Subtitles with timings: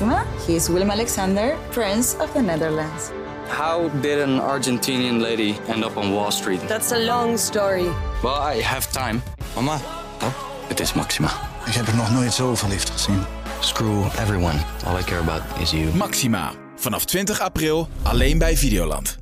[0.00, 0.24] Maxima.
[0.46, 3.10] He is Willem Alexander, Prince of the Netherlands.
[3.48, 6.60] How did an Argentinian lady end up on Wall Street?
[6.68, 7.88] That's a long story.
[8.22, 9.22] Well, I have time.
[9.54, 9.80] Mama,
[10.22, 10.32] Oh,
[10.68, 11.28] het is Maxima.
[11.66, 13.24] ik heb er nog nooit zo verliefd gezien.
[13.60, 14.58] Screw everyone.
[14.86, 15.94] All I care about is you.
[15.94, 16.52] Maxima.
[16.76, 19.18] Vanaf 20 april alleen bij Videoland.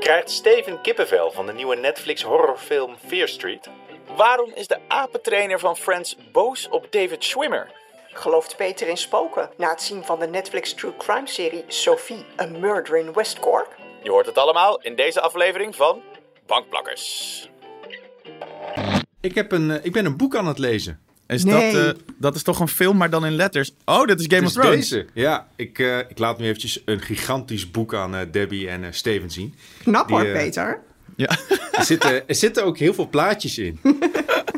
[0.00, 3.68] Krijgt Steven kippenvel van de nieuwe Netflix horrorfilm Fear Street?
[4.16, 7.84] Waarom is de apentrainer van Friends boos op David Schwimmer?
[8.16, 12.46] Gelooft Peter in spoken na het zien van de Netflix True Crime serie Sophie, A
[12.46, 13.68] Murder in West Cork?
[14.02, 16.00] Je hoort het allemaal in deze aflevering van
[16.46, 17.50] Bankplakkers.
[19.20, 21.00] Ik, heb een, eh, ik ben een boek aan het lezen.
[21.26, 21.72] Is Nee.
[21.72, 23.72] dat, eh, dat is toch een film, maar dan in letters?
[23.84, 24.88] Oh, dit is Game Het of is Thrones.
[24.88, 25.06] deze.
[25.14, 29.54] Ja, ik, eh, ik laat nu eventjes een gigantisch boek aan Debbie en Steven zien.
[29.82, 30.80] Knap hoor, Peter.
[31.16, 31.28] Ja.
[31.76, 33.80] Er zitten, er zitten ook heel veel plaatjes in.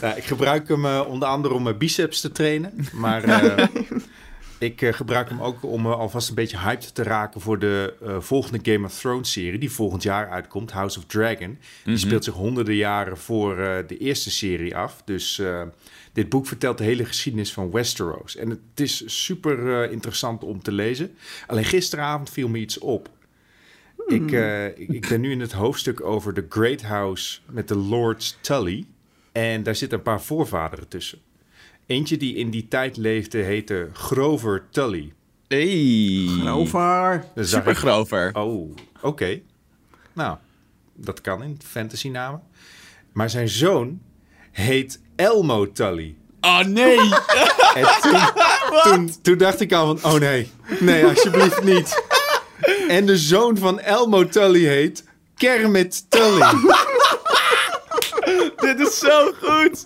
[0.00, 2.72] ja, ik gebruik hem eh, onder andere om mijn biceps te trainen.
[2.92, 3.66] Maar eh,
[4.58, 8.16] ik eh, gebruik hem ook om alvast een beetje hyped te raken voor de eh,
[8.20, 9.58] volgende Game of Thrones serie.
[9.58, 11.58] Die volgend jaar uitkomt, House of Dragon.
[11.84, 15.02] Die speelt zich honderden jaren voor eh, de eerste serie af.
[15.04, 15.62] Dus eh,
[16.12, 18.36] dit boek vertelt de hele geschiedenis van Westeros.
[18.36, 21.16] En het is super eh, interessant om te lezen.
[21.46, 23.08] Alleen gisteravond viel me iets op.
[24.06, 27.76] Ik, eh, ik- ik ben nu in het hoofdstuk over de Great House met de
[27.76, 28.84] Lords Tully.
[29.34, 31.18] En daar zitten een paar voorvaderen tussen.
[31.86, 35.12] Eentje die in die tijd leefde heette Grover Tully.
[35.48, 36.28] Hey.
[36.50, 37.24] Over.
[37.34, 38.30] Dus zag Super ik- grover.
[38.34, 39.40] Oh, oké.
[40.12, 40.36] Nou,
[40.94, 42.42] dat kan in fantasy namen.
[43.12, 44.00] Maar zijn zoon
[44.50, 46.14] heet Elmo Tully.
[46.40, 46.98] Oh nee!
[47.74, 48.20] En toen,
[48.82, 52.02] toen, toen dacht ik al van, oh nee, nee, alsjeblieft niet.
[52.88, 55.04] En de zoon van Elmo Tully heet
[55.36, 56.40] Kermit Tully.
[58.66, 59.84] dit is zo goed!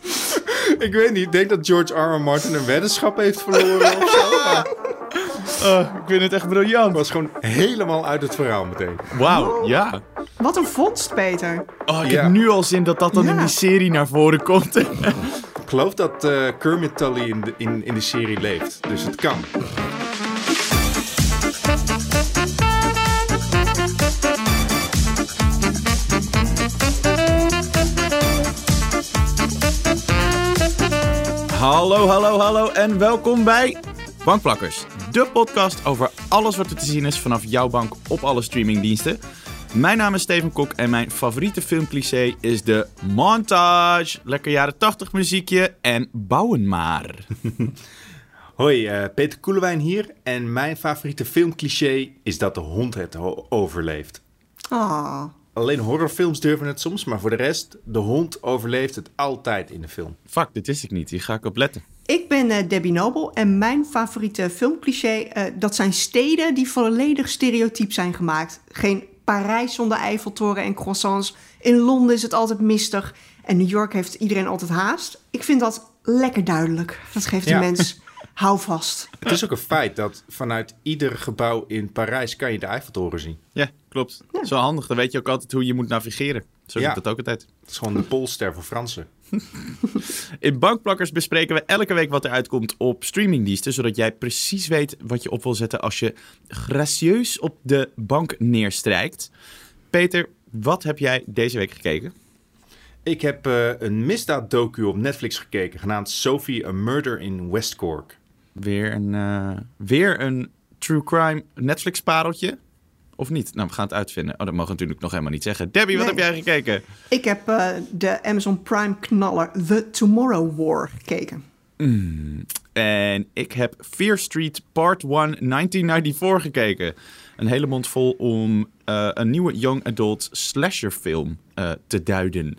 [0.78, 2.14] Ik weet niet, ik denk dat George R.
[2.14, 2.20] R.
[2.20, 4.44] Martin een weddenschap heeft verloren of zo.
[4.44, 4.66] Maar
[5.64, 6.86] Oh, ik vind het echt briljant.
[6.86, 8.96] het was gewoon helemaal uit het verhaal meteen.
[9.18, 10.00] Wauw, ja.
[10.36, 11.64] Wat een vondst, Peter.
[11.86, 12.23] Oh, ik Ja.
[12.23, 14.77] heb nu al zin dat dat dan in die serie naar voren komt.
[14.77, 14.86] Ik
[15.67, 19.36] geloof dat eh, Kermit Tully in de, in, in de serie leeft, dus het kan.
[31.58, 33.77] Hallo, hallo, hallo en welkom bij
[34.24, 34.85] Bankplakkers.
[35.11, 39.19] De podcast over alles wat er te zien is vanaf jouw bank op alle streamingdiensten.
[39.74, 44.18] Mijn naam is Steven Kok en mijn favoriete filmcliché is de montage.
[44.24, 47.27] Lekker jaren 80 muziekje en bouwen maar.
[48.57, 50.11] Hoi, eh, Peter Koelewijn hier.
[50.23, 54.23] En mijn favoriete filmcliché is dat de hond het ho- overleeft.
[54.68, 55.24] Ah.
[55.58, 59.80] Alleen horrorfilms durven het soms, maar voor de rest, de hond overleeft het altijd in
[59.80, 60.17] de film.
[60.27, 61.11] Fuck, dit wist ik niet.
[61.11, 61.83] Hier ga ik op letten.
[62.07, 65.08] Ik ben eh, Debbie Noble en mijn favoriete filmcliché...
[65.18, 68.61] eh, dat zijn steden die volledig stereotyp zijn gemaakt.
[68.73, 71.36] Geen Parijs zonder Eiffeltoren en croissants.
[71.61, 73.14] In Londen is het altijd mistig.
[73.45, 75.23] En New York heeft iedereen altijd haast.
[75.30, 77.01] Ik vind dat lekker duidelijk.
[77.14, 77.61] Dat geeft Ja.
[77.61, 77.95] de
[78.40, 79.08] mens houvast.
[79.18, 83.20] Het is ook een feit dat vanuit ieder gebouw in Parijs kan je de Eiffeltoren
[83.20, 83.38] zien.
[83.52, 84.24] Ja, klopt.
[84.42, 84.86] Zo handig.
[84.86, 86.44] Dan weet je ook altijd hoe je moet navigeren.
[86.66, 86.86] Zo Ja.
[86.86, 87.46] doe ik dat ook altijd.
[87.60, 89.08] Het is gewoon de polster voor Fransen.
[90.38, 94.96] In Bankplakkers bespreken we elke week wat er uitkomt op streamingdiensten, zodat jij precies weet
[95.00, 96.14] wat je op wil zetten als je
[96.48, 99.30] gracieus op de bank neerstrijkt.
[99.90, 102.12] Peter, wat heb jij deze week gekeken?
[103.02, 108.17] Ik heb eh, een misdaaddocu op Netflix gekeken, genaamd Sophie, A Murder in West Cork.
[108.61, 112.58] Weer een, eh, weer een true crime Netflix pareltje?
[113.17, 113.55] Of niet?
[113.55, 114.33] Nou, we gaan het uitvinden.
[114.35, 115.73] Oh, dat mogen we natuurlijk nog helemaal niet zeggen.
[115.73, 116.14] Debbie, wat Nee.
[116.14, 116.83] heb jij gekeken?
[117.08, 121.45] Ik heb eh, de Amazon Prime knaller The Tomorrow War gekeken.
[122.73, 126.95] En ik heb Fear Street Part 1 1994 gekeken.
[127.36, 131.38] Een hele mond vol om eh, een nieuwe young adult slasher film
[131.87, 132.56] te duiden.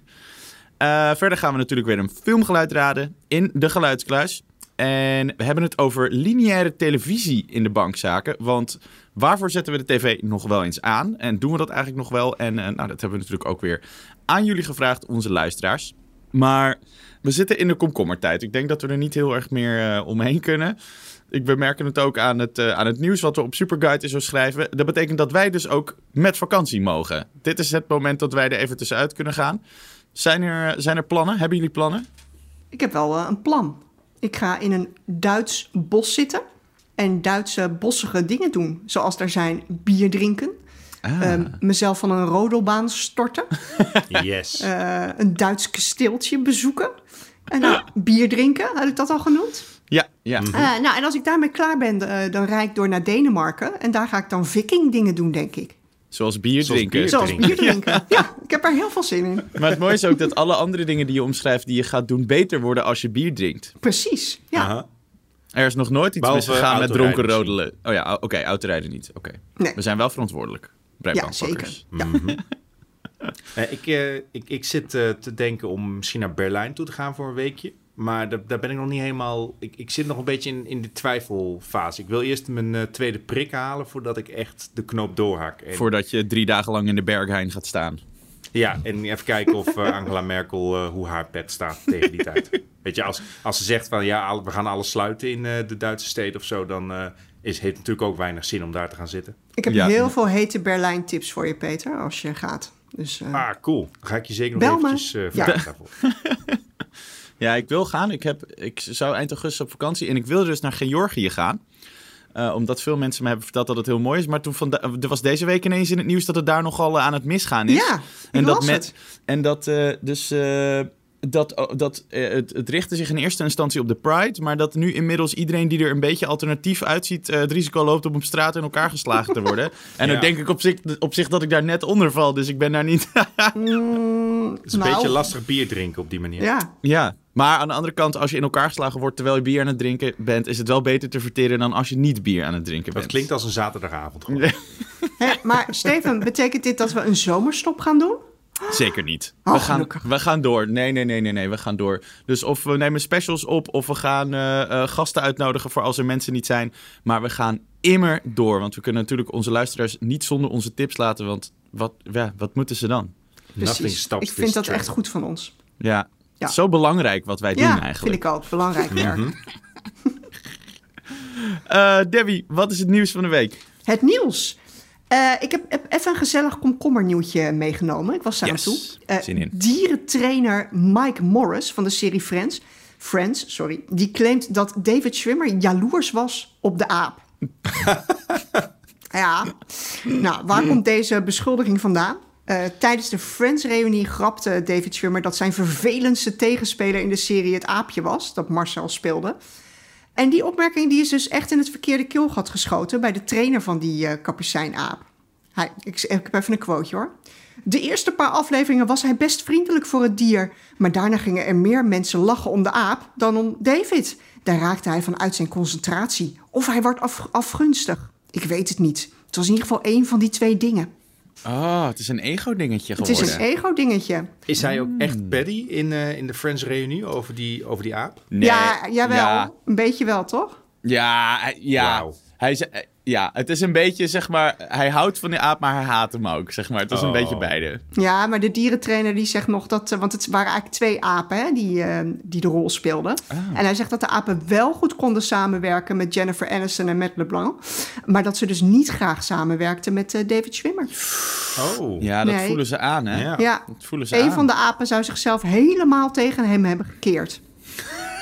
[1.15, 4.43] Verder gaan we natuurlijk weer een filmgeluid raden in de geluidskluis.
[4.79, 8.35] En we hebben het over lineaire televisie in de bankzaken.
[8.39, 8.79] Want
[9.13, 11.17] waarvoor zetten we de tv nog wel eens aan?
[11.17, 12.37] En doen we dat eigenlijk nog wel?
[12.37, 13.81] En eh, nou, dat hebben we natuurlijk ook weer
[14.25, 15.93] aan jullie gevraagd, onze luisteraars.
[16.31, 16.79] Maar
[17.21, 18.43] we zitten in de komkommertijd.
[18.43, 20.77] Ik denk dat we er niet heel erg meer eh, omheen kunnen.
[21.29, 24.19] Ik bemerken het ook aan het, eh, aan het nieuws wat we op Superguide zo
[24.19, 24.67] schrijven.
[24.71, 27.27] Dat betekent dat wij dus ook met vakantie mogen.
[27.41, 29.63] Dit is het moment dat wij er even tussenuit kunnen gaan.
[30.11, 31.37] Zijn er, zijn er plannen?
[31.37, 32.05] Hebben jullie plannen?
[32.69, 33.87] Ik heb wel een plan.
[34.19, 36.41] Ik ga in een Duits bos zitten
[36.95, 38.81] en Duitse bossige dingen doen.
[38.85, 40.49] Zoals daar zijn bier drinken,
[41.01, 43.43] ehm, mezelf van een rodelbaan storten,
[44.23, 44.61] Yes.
[44.61, 46.89] eh, een Duits kasteeltje bezoeken.
[47.45, 49.63] En nou, bier drinken, had ik dat al genoemd?
[49.85, 50.41] Ja, ja.
[50.41, 50.55] Mhm.
[50.55, 53.81] Eh, nou, en als ik daarmee klaar ben, eh, dan rijd ik door naar Denemarken.
[53.81, 55.75] En daar ga ik dan viking dingen doen, denk ik.
[56.09, 56.99] Zoals bier Zoals drinken.
[56.99, 57.09] bier.
[57.09, 58.05] Zoals bier drinken.
[58.09, 59.41] Ja, ik heb er heel veel zin in.
[59.59, 62.07] Maar het mooie is ook dat alle andere dingen die je omschrijft die je gaat
[62.07, 63.73] doen beter worden als je bier drinkt.
[63.79, 64.59] Precies, ja.
[64.59, 64.87] Aha.
[65.51, 67.73] Er is nog nooit iets Behalve misgegaan met dronken rodelen.
[67.83, 69.11] Oh ja, oké, autorijden niet.
[69.13, 69.31] Oké.
[69.55, 69.73] Nee.
[69.75, 70.73] We zijn wel verantwoordelijk.
[71.01, 71.83] Ja, zeker.
[73.55, 76.91] Eh, ik, eh, ik, ik zit eh, te denken om misschien naar Berlijn toe te
[76.91, 77.73] gaan voor een weekje.
[77.99, 79.55] Maar daar, daar ben ik nog niet helemaal...
[79.59, 82.01] Ik, ik zit nog een beetje in, in de twijfelfase.
[82.01, 85.61] Ik wil eerst mijn eh, tweede prik halen voordat ik echt de knoop doorhak.
[85.61, 87.99] En, Voordat je drie dagen lang in de Berghain gaat staan.
[88.51, 92.23] Ja, en even kijken of eh, Angela Merkel, eh, hoe haar pet staat tegen die
[92.23, 92.49] tijd.
[92.83, 95.67] Weet je, als, als ze zegt van ja, al- we gaan alles sluiten in eh,
[95.67, 96.65] de Duitse steden of zo...
[96.65, 97.05] dan eh
[97.41, 99.35] is, heeft het natuurlijk ook weinig zin om daar te gaan zitten.
[99.53, 99.87] Ik heb Ja.
[99.87, 102.71] heel veel hete Berlijn tips voor je, Peter, als je gaat.
[102.95, 103.89] Dus eh, Ah, cool.
[103.99, 104.83] Dan ga ik je zeker nog Bel me.
[104.85, 105.43] eventjes eh Ja.
[105.43, 105.87] vragen daarvoor.
[107.39, 108.11] Ja, ik wil gaan.
[108.11, 111.61] Ik, heb, ik zou eind augustus op vakantie en ik wilde dus naar Georgië gaan.
[112.33, 114.27] Eh, omdat veel mensen me hebben verteld dat het heel mooi is.
[114.27, 116.97] Maar toen vanda- er was deze week ineens in het nieuws dat het daar nogal
[116.97, 117.75] eh, aan het misgaan is.
[117.75, 118.01] ja,
[118.31, 118.93] en dat met het.
[119.25, 120.33] En dat eh, dus.
[121.27, 124.57] Dat, oh, dat, eh, het, het richtte zich in eerste instantie op de Pride, maar
[124.57, 128.15] dat nu inmiddels iedereen die er een beetje alternatief uitziet, eh, het risico loopt om
[128.15, 129.71] op straat in elkaar geslagen te worden.
[129.95, 130.11] En Ja.
[130.11, 132.57] dan denk ik op zich, op zich dat ik daar net onder val, dus ik
[132.57, 133.07] ben daar niet.
[133.53, 136.41] Mm, Het is een nou, beetje lastig bier drinken op die manier.
[136.41, 139.41] Ja, ja, maar aan de andere kant, als je in elkaar geslagen wordt terwijl je
[139.41, 142.23] bier aan het drinken bent, is het wel beter te verteren dan als je niet
[142.23, 143.11] bier aan het drinken Dat bent.
[143.13, 144.25] klinkt als een zaterdagavond.
[144.25, 144.41] gewoon.
[144.41, 144.51] Ja.
[145.17, 148.15] Hè, maar Steven, betekent dit dat we een zomerstop gaan doen?
[148.71, 149.33] Zeker niet.
[149.43, 150.01] Oh, we, gaan, gelukkig.
[150.01, 150.69] we gaan door.
[150.69, 151.49] Nee, nee, nee, nee, nee.
[151.49, 152.03] We gaan door.
[152.25, 155.97] Dus of we nemen specials op, of we gaan eh, eh, gasten uitnodigen voor als
[155.97, 156.73] er mensen niet zijn.
[157.03, 158.59] Maar we gaan immer door.
[158.59, 161.25] Want we kunnen natuurlijk onze luisteraars niet zonder onze tips laten.
[161.25, 163.13] Want wat, ja, wat moeten ze dan?
[163.53, 164.07] Precies.
[164.19, 165.55] Ik vind dat echt goed van ons.
[165.77, 166.07] Ja, Ja.
[166.37, 167.97] het is zo belangrijk wat wij doen Ja, eigenlijk.
[167.99, 168.49] vind ik ook.
[168.49, 169.17] Belangrijk werk.
[169.17, 169.29] Mhm.
[171.67, 173.65] Eh, Debbie, wat is het nieuws van de week?
[173.83, 174.57] Het nieuws.
[175.09, 178.15] Eh, ik heb, heb even een gezellig komkommernieuwtje meegenomen.
[178.15, 178.65] Ik was daar Yes.
[178.65, 178.83] naartoe.
[179.05, 179.49] Eh, Zin in.
[179.53, 182.61] Dierentrainer Mike Morris van de serie Friends,
[182.97, 187.21] Friends sorry, die claimt dat David Schwimmer jaloers was op de aap.
[189.11, 189.45] ja,
[190.03, 192.17] nou, waar komt deze beschuldiging vandaan?
[192.45, 197.65] Eh, tijdens de Friends-reunie grapte David Schwimmer dat zijn vervelendste tegenspeler in de serie het
[197.65, 199.35] aapje was, dat Marcel speelde.
[200.19, 203.61] En die opmerking die is dus echt in het verkeerde keelgat geschoten bij de trainer
[203.61, 205.05] van die eh kapucijnaap.
[205.83, 207.11] Ik, heb even een quoteje hoor.
[207.63, 211.55] De eerste paar afleveringen was hij best vriendelijk voor het dier, maar daarna gingen er
[211.55, 214.17] meer mensen lachen om de aap dan om David.
[214.43, 216.39] Daar raakte hij vanuit zijn concentratie.
[216.49, 218.11] Of hij wordt af, afgunstig.
[218.31, 219.09] Ik weet het niet.
[219.25, 220.93] Het was in ieder geval één van die twee dingen.
[221.45, 223.29] Oh, het is een ego-dingetje Het geworden.
[223.29, 224.25] is een ego-dingetje.
[224.45, 227.95] Is hij ook echt Paddy in, eh, in de Friends reunie over die, over die
[227.95, 228.23] aap?
[228.29, 229.17] Nee, ja, jawel.
[229.17, 230.61] Ja, Een beetje wel, toch?
[230.81, 232.05] ja, hij- ja.
[232.37, 232.63] Hij is,
[233.09, 236.13] ja, het is een beetje, zeg maar, hij houdt van die aap, maar hij haat
[236.13, 236.79] hem ook, zeg maar.
[236.79, 237.13] Het is een Oh.
[237.13, 237.79] beetje beide.
[237.91, 239.91] Ja, maar de dierentrainer die zegt nog dat...
[239.91, 243.13] eh, Want het waren eigenlijk twee apen hè, die, eh, die de rol speelden.
[243.53, 245.97] En hij zegt dat de apen wel goed konden samenwerken...
[245.97, 247.59] met Jennifer Aniston en Matt LeBlanc.
[248.05, 250.87] Maar dat ze dus niet graag samenwerkten met eh, David Schwimmer.
[251.79, 252.01] Oh.
[252.01, 252.47] Ja, dat Nee.
[252.47, 253.21] voelen ze aan, hè?
[253.23, 253.35] Ja.
[253.37, 254.31] Ja, Dat voelen ze een aan.
[254.31, 257.41] van de apen zou zichzelf helemaal tegen hem hebben gekeerd.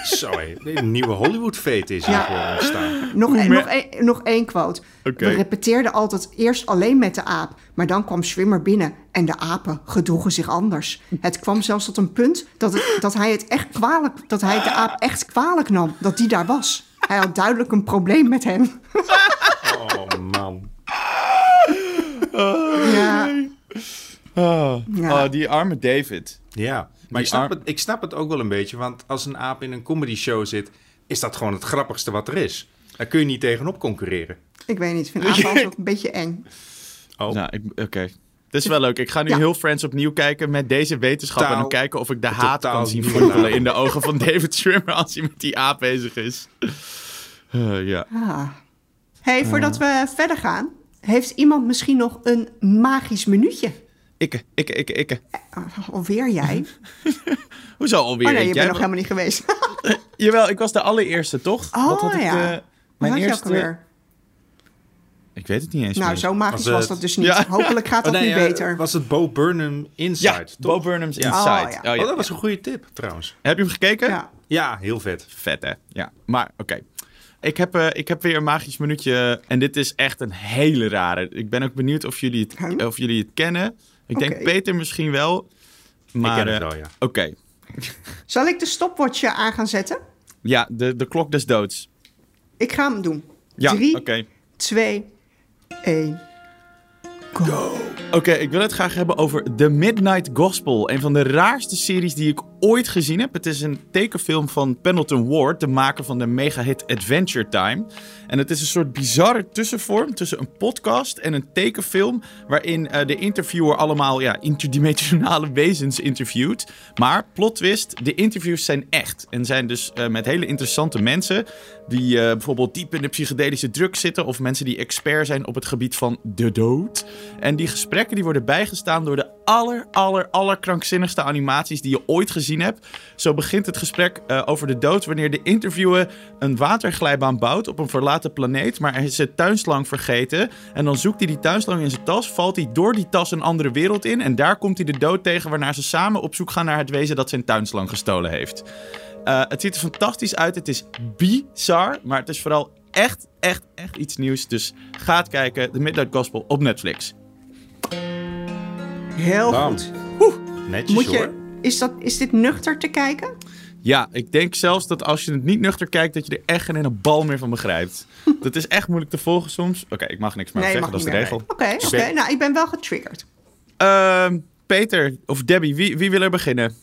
[0.08, 0.54] Zo, hé.
[0.64, 2.52] een nieuwe Hollywood-fete is hier Ja.
[2.54, 2.94] ontstaan.
[3.14, 4.82] Nog, nog, een, nog één quote.
[5.04, 7.54] We repeteerden altijd eerst alleen met de aap.
[7.74, 11.02] Maar dan kwam Schwimmer binnen en de apen gedroegen zich anders.
[11.22, 14.64] Het kwam zelfs tot een punt dat, het, dat hij het echt kwalijk, dat hij
[14.64, 16.86] de aap echt kwalijk nam dat die daar was.
[17.00, 18.72] Hij had duidelijk een probleem met hem.
[19.96, 20.70] Oh, man.
[22.94, 23.30] Ja,
[24.36, 25.24] Oh, Ja.
[25.24, 26.40] oh, die arme David.
[26.58, 28.78] Ja, maar ik snap, het, ik snap het ook wel een beetje.
[28.78, 30.72] Want als een aap in een comedy show zit...
[31.08, 32.70] is dat gewoon het grappigste wat er is.
[32.98, 34.38] Daar kun je niet tegenop concurreren.
[34.66, 35.06] ik weet niet.
[35.08, 36.46] Ik vind apen ook een beetje eng.
[37.18, 38.00] Oh, Nou, ik- oké.
[38.00, 39.00] Het is wel leuk.
[39.00, 39.38] Ik ga nu Ja.
[39.38, 41.44] heel Friends opnieuw kijken met deze wetenschap.
[41.44, 43.46] En dan kijken of ik de haat kan zien naam.
[43.46, 46.48] in de ogen van David Schwimmer als hij met die aap bezig is.
[47.52, 48.06] Eh, ja.
[48.14, 48.50] Ah.
[49.22, 50.70] hey, voordat we verder gaan...
[51.00, 53.72] heeft iemand misschien nog een magisch minuutje?
[54.18, 55.20] Ikke, ikke, ikke, ikke.
[55.58, 56.66] Uh, alweer jij?
[57.78, 58.28] Hoezo alweer?
[58.28, 59.44] Oh nee, je Jij bent nog helemaal niet geweest.
[60.16, 61.70] Jawel, ik was de allereerste, toch?
[61.76, 62.28] Oh, Wat had ik, ja.
[62.28, 62.62] eh, Mijn
[62.98, 63.44] mijn had eerste...
[63.44, 63.86] alweer?
[65.34, 66.20] Ik weet het niet eens Nou, meer.
[66.20, 67.26] zo magisch was dat dus niet.
[67.26, 67.46] Ja.
[67.50, 68.76] Hopelijk gaat dat Oh, nee, nu eh, beter.
[68.78, 70.56] Was het Bo Burnham Inside, Ja, toch?
[70.60, 71.28] Bo Burnham's Ja.
[71.28, 71.50] Inside.
[71.78, 71.92] Oh, ja.
[71.92, 72.02] Oh, ja.
[72.02, 73.36] Oh, dat was een goede tip, trouwens.
[73.42, 74.10] Heb je hem gekeken?
[74.10, 74.30] Ja.
[74.48, 75.26] Ja, heel vet.
[75.30, 75.72] Vet, hè?
[75.88, 76.12] Ja.
[76.26, 76.80] Maar, oké.
[77.42, 79.42] Ik, heb, eh, ik heb weer een magisch minuutje.
[79.48, 81.30] En dit is echt een hele rare.
[81.30, 82.88] Ik ben ook benieuwd of jullie het, Huh?
[82.88, 83.78] of jullie het kennen.
[84.08, 85.48] Ik denk Peter misschien wel.
[86.14, 86.90] Maar, ik ken het eh, wel, ja.
[87.00, 87.34] Oké.
[88.26, 89.98] Zal ik de stopwatch aan gaan zetten?
[90.42, 91.90] Ja, de, de klok des doods.
[92.58, 93.24] Ik ga hem doen.
[93.56, 94.26] Ja, Drie, oké.
[94.56, 95.06] twee,
[95.84, 96.22] één.
[98.12, 100.90] Oké, ik wil het graag hebben over The Midnight Gospel.
[100.90, 103.34] Een van de raarste series die ik ooit gezien heb.
[103.34, 107.86] Het is een tekenfilm van Pendleton Ward, de maker van de mega-hit Adventure Time.
[108.28, 112.22] En het is een soort bizarre tussenvorm tussen een podcast en een tekenfilm.
[112.48, 116.72] Waarin eh, de interviewer allemaal ja, interdimensionale wezens interviewt.
[116.96, 119.28] Maar, plot twist, de interviews zijn echt.
[119.30, 121.46] En zijn dus eh, met hele interessante mensen.
[121.88, 124.26] Die eh, bijvoorbeeld diep in de psychedelische drugs zitten.
[124.26, 127.06] Of mensen die expert zijn op het gebied van de dood.
[127.40, 132.02] En die gesprekken die worden bijgestaan door de aller, aller, aller krankzinnigste animaties die je
[132.06, 132.88] ooit gezien hebt.
[133.16, 136.08] Zo begint het gesprek eh, over de dood wanneer de interviewer
[136.40, 138.80] een waterglijbaan bouwt op een verlaten planeet.
[138.80, 140.50] Maar hij is zijn tuinslang vergeten.
[140.74, 143.42] En dan zoekt hij die tuinslang in zijn tas, valt hij door die tas een
[143.42, 144.22] andere wereld in.
[144.22, 146.90] En daar komt hij de dood tegen waarna ze samen op zoek gaan naar het
[146.90, 148.64] wezen dat zijn tuinslang gestolen heeft.
[149.26, 150.56] Uh, het ziet er fantastisch uit.
[150.56, 150.84] Het is
[151.18, 154.48] bizar, maar het is vooral echt, echt, echt iets nieuws.
[154.48, 155.72] Dus ga het kijken.
[155.72, 157.14] The Midnight Gospel op Netflix.
[159.14, 159.78] Heel Bam.
[160.18, 160.40] goed.
[160.70, 161.37] Netjes Moet hoor.
[161.62, 163.36] Is, dat, is dit nuchter te kijken?
[163.82, 166.66] Ja, ik denk zelfs dat als je het niet nuchter kijkt, dat je er echt
[166.66, 168.08] geen ene bal meer van begrijpt.
[168.42, 169.86] dat is echt moeilijk te volgen soms.
[169.90, 171.42] Oké, ik mag niks meer Nee, zeggen, dat is de regel.
[171.48, 172.12] Oké, oké.
[172.14, 173.26] Nou, ik ben wel getriggerd.
[173.78, 176.76] Ehm, Peter of Debbie, wie, wie wil er beginnen?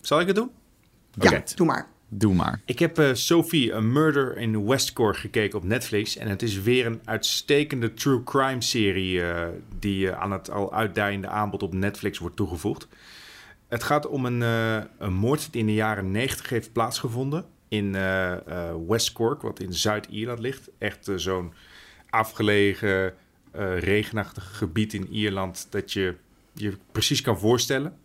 [0.00, 0.50] Zal ik het doen?
[1.20, 1.88] Ja, doe maar.
[2.08, 2.60] Doe maar.
[2.64, 6.16] Ik heb eh, Sophie, A Murder in West Cork gekeken op Netflix.
[6.16, 10.72] En het is weer een uitstekende true crime serie eh, die eh, aan het al
[10.72, 12.88] uitdijende aanbod op Netflix wordt toegevoegd.
[13.68, 17.94] Het gaat om een, eh, een moord die in de jaren 90 heeft plaatsgevonden in
[17.94, 18.36] eh,
[18.88, 20.70] West Cork, wat in Zuid-Ierland ligt.
[20.78, 21.52] Echt zo'n
[22.10, 23.14] afgelegen,
[23.78, 26.14] regenachtig gebied in Ierland dat je
[26.52, 27.96] je precies kan voorstellen.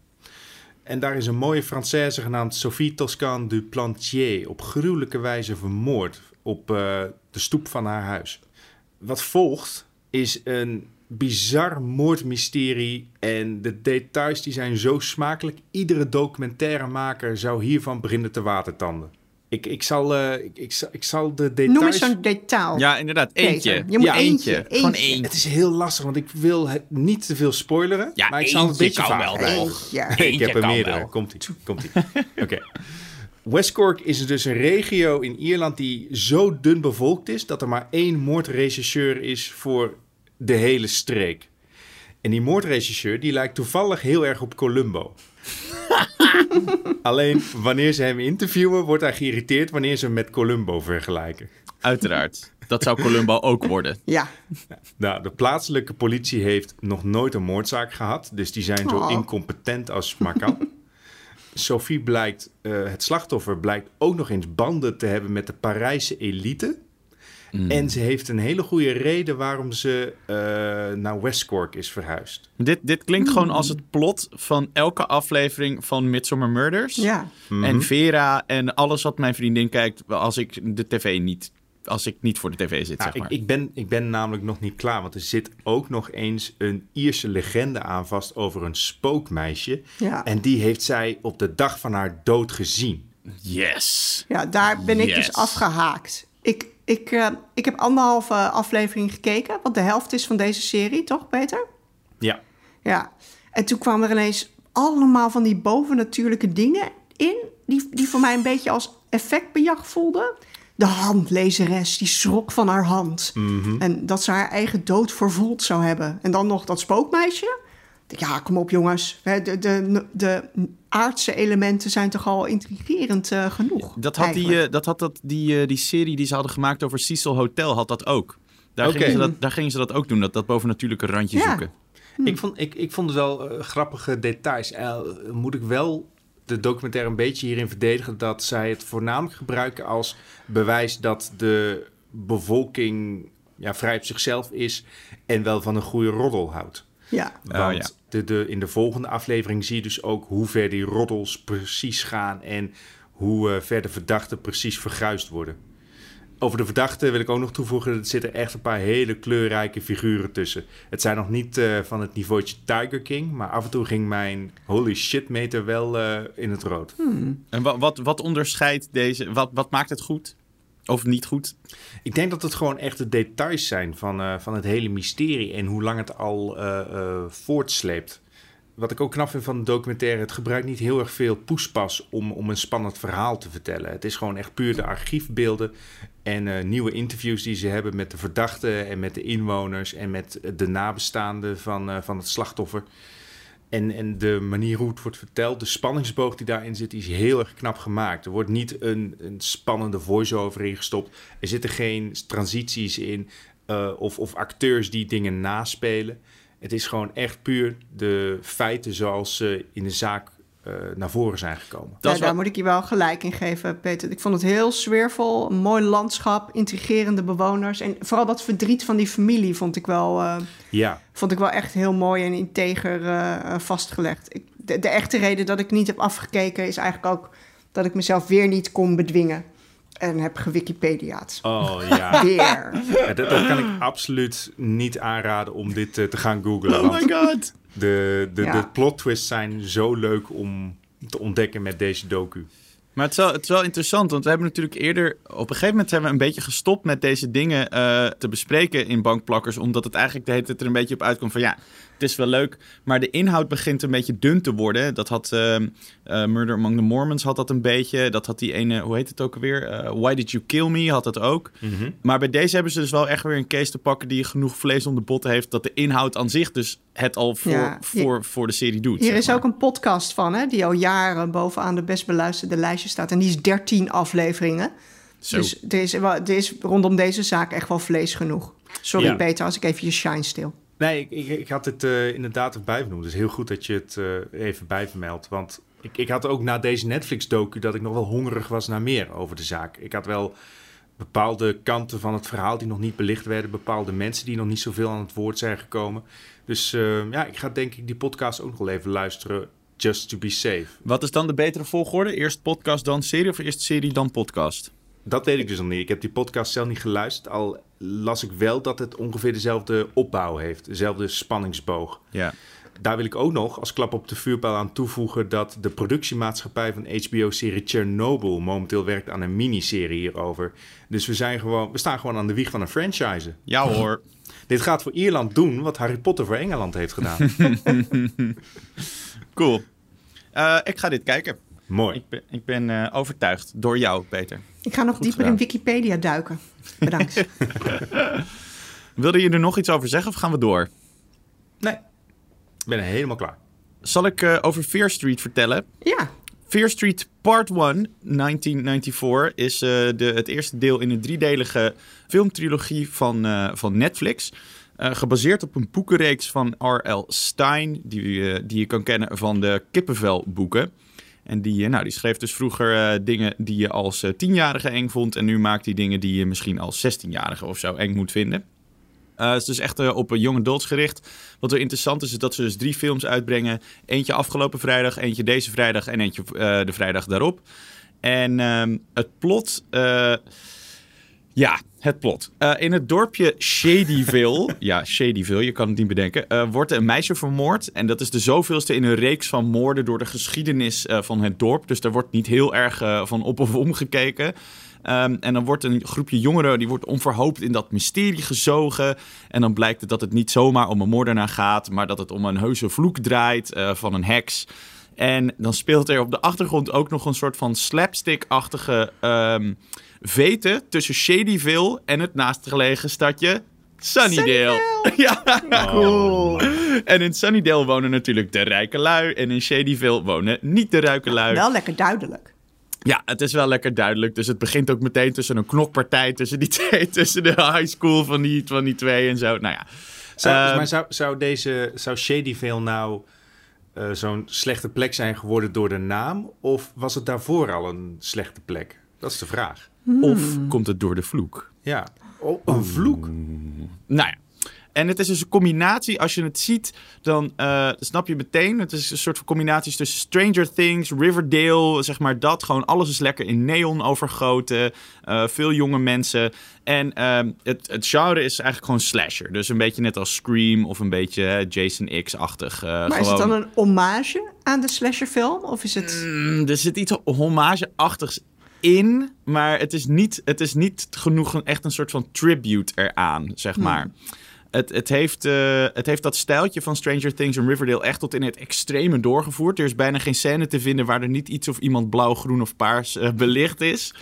[0.83, 6.21] En daar is een mooie Française genaamd Sophie Toscan du Plantier op gruwelijke wijze vermoord
[6.41, 8.39] op de stoep van haar huis.
[8.97, 15.57] Wat volgt is een bizar moordmysterie en de details die zijn zo smakelijk.
[15.71, 19.09] Iedere documentairemaker zou hiervan beginnen te watertanden.
[19.49, 21.79] Ik, ik, zal, eh, ik, ik, zal, ik zal de details...
[21.79, 22.79] Noem eens zo'n detail.
[22.79, 23.33] Ja, inderdaad.
[23.33, 23.83] Peter, Eentje.
[23.87, 25.23] je moet ja, eentje, Gewoon eentje.
[25.23, 28.11] Het is heel lastig, want ik wil het niet te veel spoileren.
[28.13, 29.69] Ja, maar ik zal het een beetje kan vaag wel?
[29.91, 30.09] Ja.
[30.09, 31.07] ik Eentje heb er meerdere.
[31.07, 31.39] Komt-ie.
[31.63, 31.89] Komt-ie.
[32.43, 32.63] Oké.
[33.43, 37.45] West Cork is dus een regio in Ierland die zo dun bevolkt is...
[37.45, 39.95] dat er maar één moordregisseur is voor
[40.45, 41.49] de hele streek.
[42.21, 45.13] En die moordregisseur die lijkt toevallig heel erg op Columbo.
[47.01, 51.49] Alleen wanneer ze hem interviewen, wordt hij geïrriteerd wanneer ze hem met Columbo vergelijken.
[51.79, 52.51] Uiteraard.
[52.67, 53.97] Dat zou Columbo ook worden.
[54.05, 54.29] Ja.
[54.97, 58.31] Nou, de plaatselijke politie heeft nog nooit een moordzaak gehad.
[58.33, 59.11] Dus die zijn zo Oh.
[59.11, 60.57] incompetent als maar kan.
[61.53, 66.17] Sophie blijkt, eh, het slachtoffer blijkt ook nog eens banden te hebben met de Parijse
[66.17, 66.77] elite.
[67.69, 70.35] En ze heeft een hele goede reden waarom ze eh,
[70.99, 72.49] naar West Cork is verhuisd.
[72.57, 76.95] Dit, dit klinkt gewoon als het plot van elke aflevering van Midsommar Murders.
[76.95, 77.27] Ja.
[77.49, 81.51] En Vera en alles wat mijn vriendin kijkt als ik de tv niet,
[81.83, 83.31] als ik niet voor de tv zit, Nou, zeg maar.
[83.31, 86.55] ik, ik, ben, ik ben namelijk nog niet klaar, want er zit ook nog eens
[86.57, 89.81] een Ierse legende aan vast over een spookmeisje.
[89.97, 90.25] Ja.
[90.25, 93.09] En die heeft zij op de dag van haar dood gezien.
[93.41, 94.25] Yes.
[94.27, 95.15] Ja, daar ben ik Yes.
[95.15, 96.27] dus afgehaakt.
[96.41, 101.03] Ik, ik, eh, ik heb anderhalve aflevering gekeken, wat de helft is van deze serie,
[101.03, 101.65] toch, Peter?
[102.19, 102.39] Ja.
[102.81, 103.11] Ja.
[103.51, 107.35] En toen kwamen er ineens allemaal van die bovennatuurlijke dingen in,
[107.65, 110.33] die, die voor mij een beetje als effectbejag voelden.
[110.75, 113.33] De handlezeres, die schrok van haar hand.
[113.79, 116.19] En dat ze haar eigen dood vervoeld zou hebben.
[116.21, 117.59] En dan nog dat spookmeisje.
[118.17, 119.19] Ja, kom op jongens.
[119.23, 120.43] Hè, De, de, de
[120.89, 123.93] aardse elementen zijn toch al intrigerend eh, genoeg.
[123.97, 126.83] Dat had, die, eh, dat, had dat, die, eh, die serie die ze hadden gemaakt
[126.83, 128.37] over Cecil Hotel, had dat ook.
[128.73, 131.49] Daar, gingen, ze dat, daar gingen ze dat ook doen, dat, dat bovennatuurlijke randje Ja.
[131.49, 131.71] zoeken.
[132.23, 134.73] Ik, vond, ik, ik vond het wel grappige details.
[135.31, 136.09] Moet ik wel
[136.45, 140.15] de documentaire een beetje hierin verdedigen dat zij het voornamelijk gebruiken als
[140.45, 144.83] bewijs dat de bevolking ja, vrij op zichzelf is
[145.25, 146.85] en wel van een goede roddel houdt.
[147.11, 147.89] Ja, Want ja.
[148.09, 152.03] de, de, in de volgende aflevering zie je dus ook hoe ver die roddels precies
[152.03, 152.73] gaan en
[153.11, 155.55] hoe eh, ver de verdachten precies verguisd worden.
[156.43, 159.81] Over de verdachten wil ik ook nog toevoegen, er zitten echt een paar hele kleurrijke
[159.81, 160.63] figuren tussen.
[160.89, 164.07] Het zijn nog niet eh, van het niveautje Tiger King, maar af en toe ging
[164.07, 166.95] mijn holy shit meter wel eh, in het rood.
[167.49, 170.35] En wat, wat, wat onderscheidt deze, wat, wat maakt het goed?
[170.85, 171.55] Of niet goed?
[172.03, 175.53] Ik denk dat het gewoon echt de details zijn van, eh, van het hele mysterie
[175.53, 178.21] en hoe lang het al eh, voortsleept.
[178.75, 182.07] wat ik ook knap vind van de documentaire, het gebruikt niet heel erg veel poespas
[182.11, 183.91] om, om een spannend verhaal te vertellen.
[183.91, 185.73] Het is gewoon echt puur de archiefbeelden
[186.23, 190.39] en nieuwe interviews die ze hebben met de verdachten en met de inwoners en met
[190.55, 192.83] de nabestaanden van, uh, van het slachtoffer.
[193.71, 197.39] En, en de manier hoe het wordt verteld, de spanningsboog die daarin zit, is heel
[197.39, 198.25] erg knap gemaakt.
[198.25, 201.17] Er wordt niet een, een spannende voice-over ingestopt.
[201.39, 203.29] Er zitten geen transities in
[203.67, 206.19] uh, of, of acteurs die dingen naspelen.
[206.59, 210.29] Het is gewoon echt puur de feiten zoals ze in de zaak
[210.67, 211.97] uh, naar voren zijn gekomen.
[212.01, 214.11] Ja, daar moet ik je wel gelijk in geven, Peter.
[214.11, 217.79] Ik vond het heel sfeervol, een mooi landschap, intrigerende bewoners.
[217.79, 220.35] En vooral dat verdriet van die familie vond ik wel, uh,
[220.69, 221.01] ja.
[221.13, 224.35] vond ik wel echt heel mooi en integer uh, vastgelegd.
[224.35, 227.29] Ik, de, de, echte reden dat ik niet heb afgekeken is eigenlijk ook
[227.71, 229.43] dat ik mezelf weer niet kon bedwingen.
[229.99, 231.39] En heb gewikipediaat.
[231.41, 232.21] Oh ja.
[232.23, 232.35] Weer.
[232.35, 236.83] Ja, dat, dat, kan ik absoluut niet aanraden om dit uh, te gaan googlen.
[236.83, 237.53] Oh my god.
[237.73, 238.61] De, de, Ja.
[238.61, 240.77] de plot twists zijn zo leuk om
[241.09, 242.45] te ontdekken met deze docu.
[242.93, 245.17] Maar het is, wel, het is wel interessant, want we hebben natuurlijk eerder...
[245.27, 248.87] Op een gegeven moment hebben we een beetje gestopt met deze dingen eh, te bespreken
[248.87, 249.57] in bankplakkers.
[249.57, 251.57] Omdat het eigenlijk de hele tijd er een beetje op uitkomt van ja,
[252.01, 252.57] het is wel leuk.
[252.83, 254.93] Maar de inhoud begint een beetje dun te worden.
[254.93, 255.61] Dat had eh, eh,
[256.03, 258.09] Murder Among the Mormons had dat een beetje.
[258.09, 259.67] Dat had die ene, hoe heet het ook alweer?
[259.67, 261.51] Eh, Why Did You Kill Me had dat ook.
[262.01, 264.55] Maar bij deze hebben ze dus wel echt weer een case te pakken die genoeg
[264.55, 265.51] vlees om de botten heeft.
[265.51, 268.99] Dat de inhoud aan zich dus het al voor, Ja, voor, voor de serie doet.
[268.99, 269.35] Hier is maar.
[269.35, 273.11] ook een podcast van, hè, die al jaren bovenaan de best beluisterde lijstje staat.
[273.11, 274.71] En die is 13 afleveringen.
[275.19, 275.37] Zo.
[275.37, 278.53] Dus er is, wel- er is rondom deze zaak echt wel vlees genoeg.
[278.81, 279.15] Sorry Ja.
[279.15, 280.53] Peter, als ik even je shine stil.
[280.81, 283.03] Nee, ik, ik, ik had het eh, inderdaad erbij vernoemd.
[283.03, 285.27] Het is heel goed dat je het eh, even bijvermeldt.
[285.27, 288.81] Want ik, ik had ook na deze Netflix-docu dat ik nog wel hongerig was naar
[288.81, 289.77] meer over de zaak.
[289.77, 290.33] Ik had wel
[290.97, 293.51] bepaalde kanten van het verhaal die nog niet belicht werden.
[293.51, 296.03] Bepaalde mensen die nog niet zoveel aan het woord zijn gekomen.
[296.45, 299.49] Dus eh, ja, ik ga denk ik die podcast ook nog wel even luisteren.
[299.77, 300.67] Just to be safe.
[300.83, 302.15] Wat is dan de betere volgorde?
[302.15, 304.71] Eerst podcast, dan serie of eerst serie, dan podcast?
[305.03, 305.79] Dat weet ik dus nog niet.
[305.79, 307.29] Ik heb die podcast zelf niet geluisterd.
[307.29, 310.65] Al las ik wel dat het ongeveer dezelfde opbouw heeft.
[310.65, 312.01] Dezelfde spanningsboog.
[312.09, 312.33] Ja.
[312.81, 316.73] Daar wil ik ook nog als klap op de vuurpijl aan toevoegen dat de productiemaatschappij
[316.73, 320.51] van HBO-serie Chernobyl momenteel werkt aan een miniserie hierover.
[320.87, 323.33] Dus we, zijn gewoon, we staan gewoon aan de wieg van een franchise.
[323.43, 324.01] Ja hoor.
[324.47, 327.17] Dit gaat voor Ierland doen wat Harry Potter voor Engeland heeft gedaan.
[329.33, 329.63] Cool.
[330.31, 331.37] Eh, ik ga dit kijken.
[331.71, 331.95] Mooi.
[331.95, 334.39] Ik ben, ik ben eh, overtuigd door jou, Peter.
[334.61, 335.39] Ik ga nog Goed dieper gedaan.
[335.39, 336.39] in Wikipedia duiken.
[336.79, 337.25] Bedankt.
[338.95, 340.69] Wilde je er nog iets over zeggen of gaan we door?
[341.59, 343.37] Nee, ik ben helemaal klaar.
[343.81, 345.65] Zal ik eh, over Fear Street vertellen?
[345.79, 346.09] ja,
[346.51, 351.73] Fear Street Part 1, 1994, is eh, de, het eerste deel in een driedelige
[352.07, 354.33] filmtrilogie van, eh, van Netflix.
[354.75, 357.03] Eh, gebaseerd op een boekenreeks van R.L.
[357.07, 360.71] Stein, die, die je kan kennen van de Kippenvel-boeken.
[361.31, 364.69] En die, eh, nou, die schreef dus vroeger eh, dingen die je als eh, tienjarige
[364.69, 365.15] eng vond.
[365.15, 368.43] En nu maakt hij dingen die je misschien als zestienjarige of zo eng moet vinden.
[369.15, 371.09] Het is dus echt eh, op young adults gericht.
[371.39, 373.61] Wat wel interessant is, is dat ze dus drie films uitbrengen.
[373.85, 376.23] Eentje afgelopen vrijdag, eentje deze vrijdag en eentje
[376.65, 377.41] de vrijdag daarop.
[377.99, 379.63] En ehm, het plot...
[381.33, 382.31] ja, het plot.
[382.37, 386.85] Eh, in het dorpje Shadyville, ja, Shadyville, je kan het niet bedenken, eh, wordt een
[386.85, 387.71] meisje vermoord.
[387.71, 391.21] En dat is de zoveelste in een reeks van moorden door de geschiedenis eh, van
[391.23, 391.67] het dorp.
[391.67, 394.33] Dus daar wordt niet heel erg van op of om gekeken.
[394.81, 398.97] Ehm, en dan wordt een groepje jongeren, die wordt onverhoopt in dat mysterie gezogen.
[399.29, 402.11] En dan blijkt het dat het niet zomaar om een moordenaar gaat, maar dat het
[402.11, 404.47] om een heuse vloek draait van een heks.
[404.95, 409.53] En dan speelt er op de achtergrond ook nog een soort van slapstick-achtige ehm
[410.01, 413.41] veten tussen Shadyville en het naastgelegen stadje
[413.77, 414.61] Sunnydale.
[414.95, 416.39] ja, cool.
[416.85, 421.09] en in Sunnydale wonen natuurlijk de rijke lui en in Shadyville wonen niet de rijke
[421.09, 421.35] lui.
[421.35, 422.33] Wel lekker duidelijk.
[422.79, 424.15] Ja, het is wel lekker duidelijk.
[424.15, 428.03] Dus het begint ook meteen tussen een knokpartij tussen die twee, tussen de high school
[428.03, 429.37] van die, van die twee en zo.
[429.37, 429.67] Nou ja.
[430.15, 433.01] Zou, Ehm, maar zou, zou, deze, zou Shadyville nou
[433.73, 436.31] eh, zo'n slechte plek zijn geworden door de naam?
[436.39, 438.79] Of was het daarvoor al een slechte plek?
[438.99, 439.69] Dat is de vraag.
[440.01, 441.51] Of komt het door de vloek?
[441.61, 441.87] Ja.
[442.19, 443.07] Oh, een vloek.
[443.85, 444.15] Nou ja.
[444.73, 445.99] En het is dus een combinatie.
[446.01, 448.59] Als je het ziet, dan eh, snap je meteen.
[448.59, 452.43] Het is een soort van combinaties tussen Stranger Things, Riverdale, zeg maar dat.
[452.43, 454.71] Gewoon alles is lekker in neon overgoten.
[455.03, 456.31] eh, veel jonge mensen.
[456.63, 459.31] En ehm, het, het genre is eigenlijk gewoon slasher.
[459.31, 462.63] Dus een beetje net als Scream of een beetje Jason X-achtig.
[462.63, 465.43] eh, Maar is het dan een hommage aan de slasherfilm?
[465.43, 466.03] Of is het...
[466.05, 468.19] Mm, er zit iets hommage-achtigs
[468.59, 472.71] in, maar het is niet, het is niet genoeg een, echt een soort van tribute
[472.75, 473.87] eraan, zeg maar.
[474.51, 478.13] Het, het, heeft, eh, het heeft dat stijltje van Stranger Things en Riverdale echt tot
[478.13, 479.59] in het extreme doorgevoerd.
[479.59, 482.41] Er is bijna geen scène te vinden waar er niet iets of iemand blauw, groen
[482.41, 483.93] of paars eh, belicht is.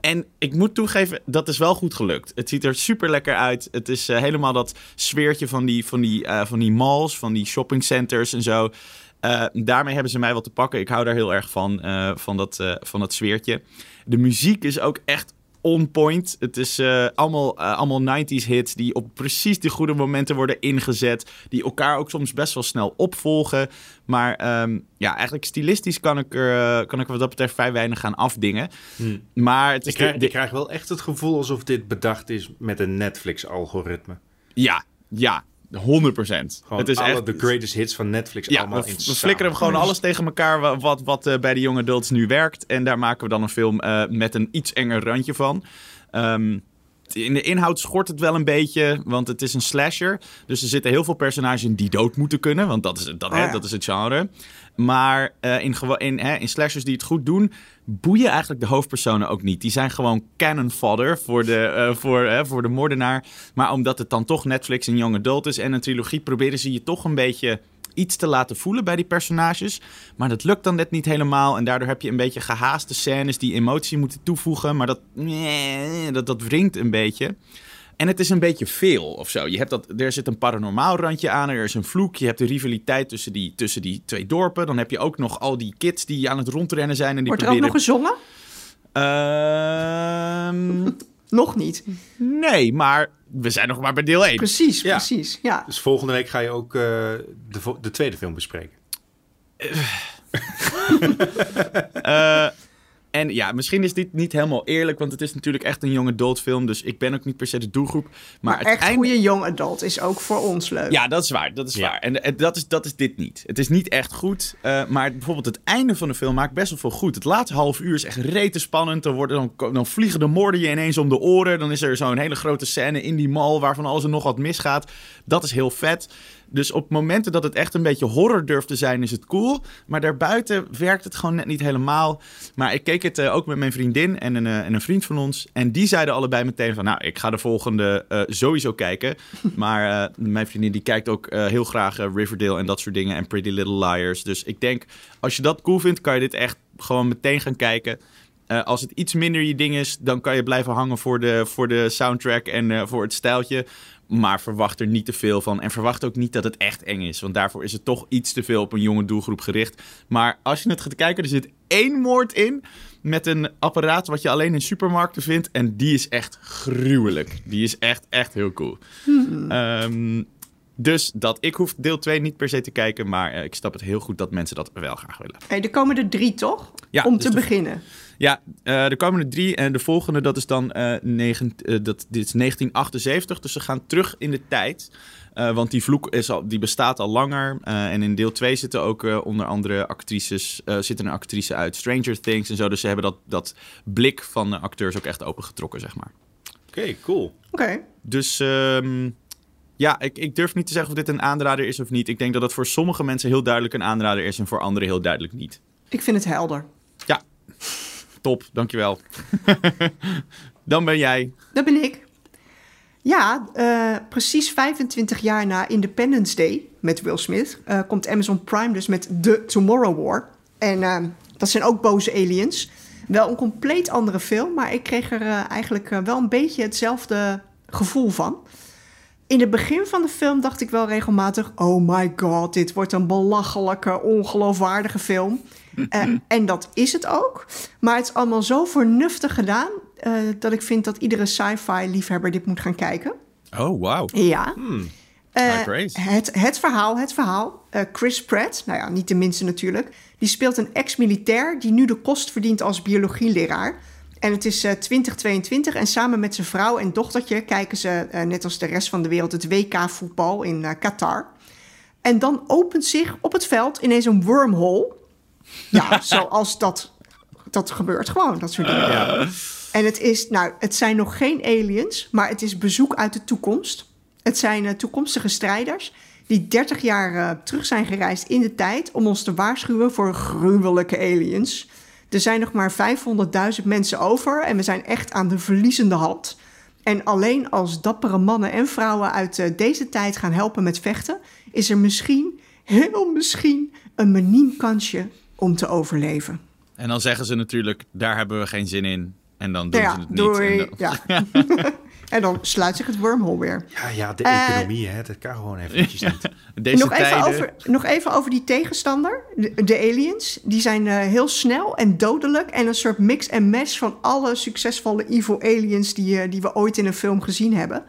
[0.00, 2.32] En ik moet toegeven, dat is wel goed gelukt.
[2.34, 3.68] Het ziet er super lekker uit.
[3.70, 7.46] Het is eh, helemaal dat sfeertje van die, van, die, van die malls, van die
[7.46, 8.70] shoppingcenters en zo.
[9.52, 10.80] Daarmee hebben ze mij wat te pakken.
[10.80, 11.80] Ik hou daar heel erg van,
[12.18, 13.62] van, dat, van dat sfeertje.
[14.06, 15.33] De muziek is ook echt
[15.64, 16.36] on point.
[16.38, 20.60] Het is eh, allemaal, eh, allemaal 90s hits die op precies de goede momenten worden
[20.60, 21.30] ingezet.
[21.48, 23.68] Die elkaar ook soms best wel snel opvolgen.
[24.04, 27.72] Maar ehm, ja, eigenlijk stilistisch kan ik, er, eh, kan ik wat dat betreft vrij
[27.72, 28.68] weinig gaan afdingen.
[29.34, 32.30] Maar het is Ik krijg, de- ik krijg wel echt het gevoel alsof dit bedacht
[32.30, 34.18] is met een Netflix-algoritme.
[34.54, 35.44] Ja, ja,
[35.76, 36.60] 100 procent.
[36.64, 39.14] Gewoon Het is alle echt de greatest hits van Netflix Ja, allemaal we, in we
[39.14, 42.66] flikkeren gewoon alles tegen elkaar wa- wat, wat eh, bij de young adults nu werkt.
[42.66, 45.64] En daar maken we dan een film eh, met een iets enger randje van.
[46.10, 46.58] Ehm,
[47.12, 50.20] in de inhoud schort het wel een beetje, want het is een slasher.
[50.46, 53.32] Dus er zitten heel veel personages in die dood moeten kunnen, want dat is, dat,
[53.32, 53.52] hè, ja.
[53.52, 54.28] dat is het genre.
[54.76, 57.52] Maar eh, in, in, hè, in slashers die het goed doen,
[57.84, 59.60] boeien eigenlijk de hoofdpersonen ook niet.
[59.60, 63.24] Die zijn gewoon cannon fodder voor de, eh, voor, hè, voor de moordenaar.
[63.54, 66.72] Maar omdat het dan toch Netflix en young adult is en een trilogie, proberen ze
[66.72, 67.60] je toch een beetje
[67.94, 69.80] iets te laten voelen bij die personages.
[70.16, 71.56] Maar dat lukt dan net niet helemaal.
[71.56, 74.76] En daardoor heb je een beetje gehaaste scènes die emotie moeten toevoegen.
[74.76, 75.00] Maar dat,
[76.12, 77.34] dat, dat wringt een beetje.
[77.96, 79.46] En het is een beetje veel of zo.
[79.46, 81.48] Je hebt dat, er zit een paranormaal randje aan.
[81.48, 82.16] Er is een vloek.
[82.16, 84.66] Je hebt de rivaliteit tussen die, tussen die twee dorpen.
[84.66, 87.16] Dan heb je ook nog al die kids die aan het rondrennen zijn.
[87.16, 88.14] En die Wordt er ook nog gezongen?
[88.92, 90.82] Ehm,
[91.28, 91.84] Nog niet.
[92.16, 94.36] nee, maar we zijn nog maar bij deel 1.
[94.36, 94.96] Precies, Ja.
[94.96, 95.38] precies.
[95.42, 95.62] Ja.
[95.66, 96.80] Dus volgende week ga je ook eh,
[97.48, 98.76] de, de tweede film bespreken.
[102.02, 102.46] Eh,
[103.14, 106.08] en ja, misschien is dit niet helemaal eerlijk, want het is natuurlijk echt een young
[106.08, 106.66] adult film.
[106.66, 108.04] Dus ik ben ook niet per se de doelgroep.
[108.04, 110.92] Maar, Maar het echt einde- goede young adult is ook voor ons leuk.
[110.92, 111.54] Ja, dat is waar.
[111.54, 111.88] Dat is Ja.
[111.88, 111.98] waar.
[111.98, 113.42] En, en dat, is, dat is dit niet.
[113.46, 114.54] Het is niet echt goed.
[114.60, 117.14] eh, maar bijvoorbeeld het einde van de film maakt best wel veel goed.
[117.14, 119.02] Het laatste half uur is echt rete spannend.
[119.02, 121.58] Dan, worden, dan, dan vliegen de moorden je ineens om de oren.
[121.58, 124.38] Dan is er zo'n hele grote scène in die mall waarvan alles en nog wat
[124.38, 124.90] misgaat.
[125.24, 126.08] Dat is heel vet.
[126.54, 129.62] Dus op momenten dat het echt een beetje horror durft te zijn, is het cool.
[129.86, 132.22] Maar daarbuiten werkt het gewoon net niet helemaal.
[132.54, 135.04] Maar ik keek het eh, ook met mijn vriendin en een, eh, en een vriend
[135.04, 135.46] van ons.
[135.52, 139.14] En die zeiden allebei meteen van, nou, ik ga de volgende eh, sowieso kijken.
[139.54, 143.16] Maar mijn vriendin die kijkt ook heel graag Riverdale en dat soort dingen.
[143.16, 144.22] En Pretty Little Liars.
[144.22, 144.84] Dus ik denk,
[145.20, 147.98] als je dat cool vindt, kan je dit echt gewoon meteen gaan kijken.
[148.46, 151.68] Als het iets minder je ding is, dan kan je blijven hangen voor de, voor
[151.68, 153.66] de soundtrack en voor het stijltje.
[154.06, 155.60] Maar verwacht er niet te veel van.
[155.60, 157.20] En verwacht ook niet dat het echt eng is.
[157.20, 159.82] Want daarvoor is het toch iets te veel op een jonge doelgroep gericht.
[160.08, 162.62] Maar als je het gaat kijken, er zit één moord in.
[163.00, 165.50] Met een apparaat wat je alleen in supermarkten vindt.
[165.50, 167.40] En die is echt gruwelijk.
[167.44, 168.78] Die is echt, echt heel cool.
[169.48, 170.22] Ehm,
[170.76, 171.38] dus dat.
[171.40, 173.08] Ik hoef deel 2 niet per se te kijken.
[173.08, 175.36] Maar eh, ik snap het heel goed dat mensen dat wel graag willen.
[175.48, 176.72] Hey, er komen er drie, toch?
[176.90, 177.82] Ja, Om dus te beginnen.
[178.18, 179.56] Ja, eh de komende drie.
[179.56, 183.40] En de volgende, dat is dan eh, negen, eh, dat, dit is 1978.
[183.40, 184.90] Dus ze gaan terug in de tijd.
[185.34, 187.58] Eh, want die vloek is al, die bestaat al langer.
[187.62, 190.60] Eh, en in deel 2 zitten ook eh, onder andere actrices.
[190.64, 192.68] eh zitten een actrice uit Stranger Things en zo.
[192.68, 196.12] Dus ze hebben dat, dat blik van de acteurs ook echt opengetrokken, zeg maar.
[196.68, 197.34] Oké, cool.
[197.50, 197.80] Oké.
[198.02, 199.10] Dus ehm,
[199.76, 202.08] ja, ik, ik durf niet te zeggen of dit een aanrader is of niet.
[202.08, 204.38] Ik denk dat het voor sommige mensen heel duidelijk een aanrader is.
[204.38, 205.60] En voor anderen heel duidelijk niet.
[205.88, 206.66] Ik vind het helder.
[207.06, 207.22] Ja,
[208.24, 208.44] top.
[208.52, 208.98] Dankjewel.
[210.64, 211.32] Dan ben jij.
[211.52, 212.02] Dat ben ik.
[213.02, 218.72] Ja, eh, precies 25 jaar na Independence Day met Will Smith eh, komt Amazon Prime
[218.72, 220.28] dus met The Tomorrow War.
[220.58, 221.04] En eh,
[221.36, 222.70] dat zijn ook boze aliens.
[223.08, 228.08] Wel een compleet andere film, maar ik kreeg er eigenlijk wel een beetje hetzelfde gevoel
[228.08, 228.36] van.
[229.26, 232.92] In het begin van de film dacht ik wel regelmatig: Oh my god, dit wordt
[232.92, 235.40] een belachelijke, ongeloofwaardige film.
[235.88, 237.46] Eh, en dat is het ook.
[237.80, 242.30] Maar het is allemaal zo vernuftig gedaan eh, dat ik vind dat iedere sci-fi liefhebber
[242.30, 243.12] dit moet gaan kijken.
[243.58, 244.08] Oh, wauw.
[244.12, 244.54] Ja.
[245.32, 246.00] Eh, High praise.
[246.00, 247.62] het, het verhaal, het verhaal.
[247.70, 249.88] Eh, Chris Pratt, nou ja, niet de minste natuurlijk.
[250.18, 253.80] Die speelt een ex-militair die nu de kost verdient als biologieleraar.
[254.24, 258.22] En het is eh, 2022 en samen met zijn vrouw en dochtertje kijken ze, eh,
[258.22, 261.26] net als de rest van de wereld, het WK-voetbal in eh, Qatar.
[262.00, 264.96] En dan opent zich op het veld ineens een wormhole.
[265.68, 266.92] Ja, zoals dat,
[267.50, 269.28] dat gebeurt gewoon, dat soort dingen.
[269.72, 273.24] En het is, nou, het zijn nog geen aliens, maar het is bezoek uit de
[273.24, 273.92] toekomst.
[274.22, 275.92] Het zijn eh, toekomstige strijders
[276.26, 280.14] die 30 jaar eh, terug zijn gereisd in de tijd om ons te waarschuwen voor
[280.14, 281.68] gruwelijke aliens.
[282.08, 282.72] Er zijn nog maar
[283.58, 286.38] 500.000 mensen over en we zijn echt aan de verliezende hand.
[286.82, 291.18] En alleen als dappere mannen en vrouwen uit eh, deze tijd gaan helpen met vechten,
[291.52, 295.08] is er misschien, heel misschien, een miniem kansje
[295.44, 296.40] om te overleven.
[296.74, 299.14] En dan zeggen ze natuurlijk, daar hebben we geen zin in.
[299.38, 300.18] En dan doen Nou ze het niet.
[300.18, 300.58] doei.
[300.58, 301.24] En dan- Ja.
[302.16, 303.64] en dan sluit zich het wormhole weer.
[303.68, 306.28] Ja, ja, de Eh, economie, hè, dat kan gewoon eventjes niet.
[306.54, 310.40] Deze nog, even over, nog even over die tegenstander, de, de aliens.
[310.42, 314.34] Die zijn eh, heel snel en dodelijk en een soort mix en match van alle
[314.34, 317.82] succesvolle evil aliens die, eh, die we ooit in een film gezien hebben.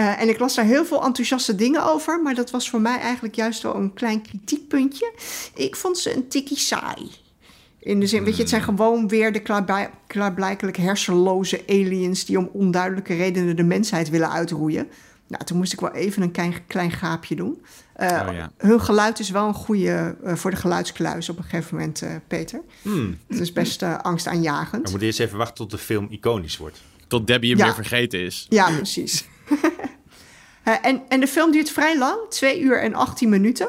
[0.00, 2.98] Eh, en ik las daar heel veel enthousiaste dingen over, maar dat was voor mij
[2.98, 5.12] eigenlijk juist wel een klein kritiekpuntje.
[5.54, 7.10] Ik vond ze een tikkie saai.
[7.78, 12.38] In de zin, weet je, het zijn gewoon weer de klaarbij- klaarblijkelijk hersenloze aliens die
[12.38, 14.88] om onduidelijke redenen de mensheid willen uitroeien.
[15.26, 17.62] Nou, toen moest ik wel even een klein, klein gaapje doen.
[17.96, 18.50] Oh ja.
[18.56, 22.10] Hun geluid is wel een goede eh, voor de geluidskluis op een gegeven moment, eh,
[22.28, 22.60] Peter.
[22.82, 23.18] Hmm.
[23.28, 24.82] Het is best eh, angstaanjagend.
[24.84, 26.80] We moeten eerst even wachten tot de film iconisch wordt.
[27.08, 27.64] Tot Debbie hem Ja.
[27.64, 28.46] weer vergeten is.
[28.48, 29.24] Ja, precies.
[30.64, 33.68] Eh, en, en de film duurt vrij lang, 2 uur en 18 minuten.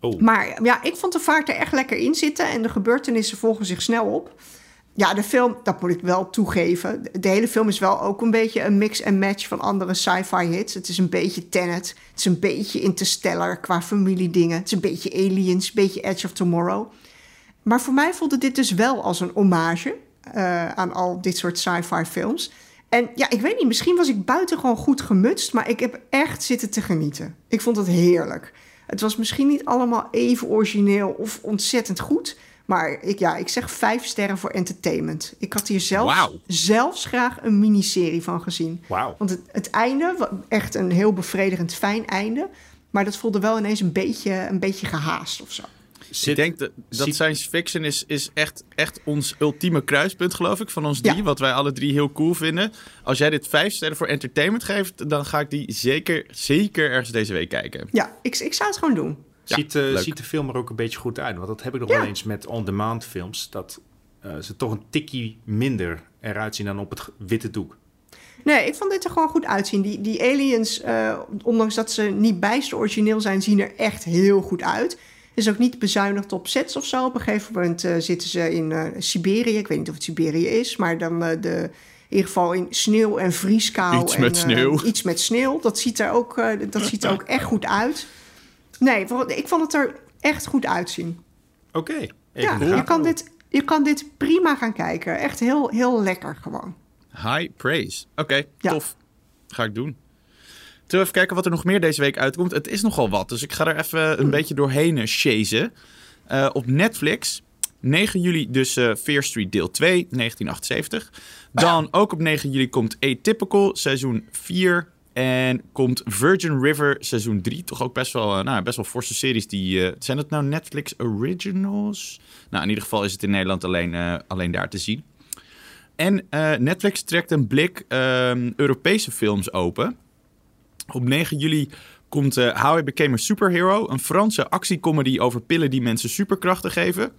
[0.00, 3.38] Oh, Maar ja, ik vond de vaart er echt lekker in zitten en de gebeurtenissen
[3.38, 4.34] volgen zich snel op.
[4.94, 7.02] Ja, de film, dat moet ik wel toegeven.
[7.20, 10.44] De hele film is wel ook een beetje een mix en match van andere sci-fi
[10.44, 10.74] hits.
[10.74, 14.56] Het is een beetje Tenet, het is een beetje Interstellar qua familiedingen.
[14.56, 16.92] Het is een beetje Aliens, een beetje Edge of Tomorrow.
[17.62, 21.58] Maar voor mij voelde dit dus wel als een hommage eh, aan al dit soort
[21.58, 22.52] sci-fi films.
[22.92, 26.42] En ja, ik weet niet, misschien was ik buitengewoon goed gemutst, maar ik heb echt
[26.42, 27.36] zitten te genieten.
[27.48, 28.52] Ik vond het heerlijk.
[28.86, 32.38] Het was misschien niet allemaal even origineel of ontzettend goed.
[32.64, 35.34] Maar ik, ja, ik zeg vijf sterren voor entertainment.
[35.38, 38.84] Ik had hier zelfs, zelfs graag een miniserie van gezien.
[38.88, 39.14] wauw.
[39.18, 42.48] Want het, het einde, echt een heel bevredigend fijn einde.
[42.90, 45.62] Maar dat voelde wel ineens een beetje, een beetje gehaast of zo.
[46.16, 50.60] Zit, Ik denk dat, dat science fiction is, is echt, echt ons ultieme kruispunt, geloof
[50.60, 51.10] ik, van ons Ja.
[51.12, 51.24] drie.
[51.24, 52.72] Wat wij alle drie heel cool vinden.
[53.02, 57.10] Als jij dit vijf sterren voor entertainment geeft, dan ga ik die zeker, zeker ergens
[57.10, 57.88] deze week kijken.
[57.92, 59.16] Ja, ik, ik zou het gewoon doen.
[59.44, 61.36] Ja, ziet, eh, ziet de film er ook een beetje goed uit?
[61.36, 61.98] Want dat heb ik nog Ja.
[61.98, 63.50] wel eens met on-demand films.
[63.50, 63.80] Dat
[64.20, 67.76] eh, ze toch een tikkie minder eruit zien dan op het witte doek.
[68.44, 69.82] Nee, ik vond dit er gewoon goed uitzien.
[69.82, 74.40] Die, die aliens, eh, ondanks dat ze niet bijster origineel zijn, zien er echt heel
[74.42, 74.98] goed uit.
[75.34, 77.04] Is ook niet bezuinigd op sets of zo.
[77.04, 79.58] Op een gegeven moment eh, zitten ze in eh, Siberië.
[79.58, 81.70] Ik weet niet of het Siberië is, maar dan eh, de,
[82.08, 84.02] in ieder geval in sneeuw en vrieskou.
[84.02, 84.82] Iets en, met sneeuw.
[84.84, 85.60] iets met sneeuw.
[85.60, 88.06] Dat ziet er ook, eh, dat ziet er ook echt goed uit.
[88.78, 91.20] Nee, ik vond het er echt goed uitzien.
[91.72, 91.92] Oké.
[92.32, 95.18] even Ja, je kan, dit, je kan dit prima gaan kijken.
[95.18, 96.74] Echt heel, heel lekker gewoon.
[97.10, 98.04] High praise.
[98.16, 98.70] Oké, Ja.
[98.70, 98.96] tof.
[99.48, 99.96] Ga ik doen.
[100.86, 102.52] We even kijken wat er nog meer deze week uitkomt?
[102.52, 105.72] Het is nogal wat, dus ik ga er even een beetje doorheen uh, chasen.
[106.26, 107.42] Eh, op Netflix,
[107.80, 111.12] 9 juli dus eh Fear Street deel 2, 1978.
[111.52, 114.88] Dan ook op 9 juli komt Atypical, seizoen 4.
[115.12, 117.64] En komt Virgin River, seizoen 3.
[117.64, 119.46] Toch ook best wel, eh, nou, best wel forse series.
[119.46, 122.20] Die, eh, zijn dat nou Netflix Originals?
[122.50, 125.04] Nou, in ieder geval is het in Nederland alleen, eh, alleen daar te zien.
[125.96, 129.96] En eh, Netflix trekt een blik ehm, Europese films open.
[130.92, 131.68] Op 9 juli
[132.08, 136.70] komt eh, How I Became a Superhero, een Franse actiecomedy over pillen die mensen superkrachten
[136.70, 137.12] geven.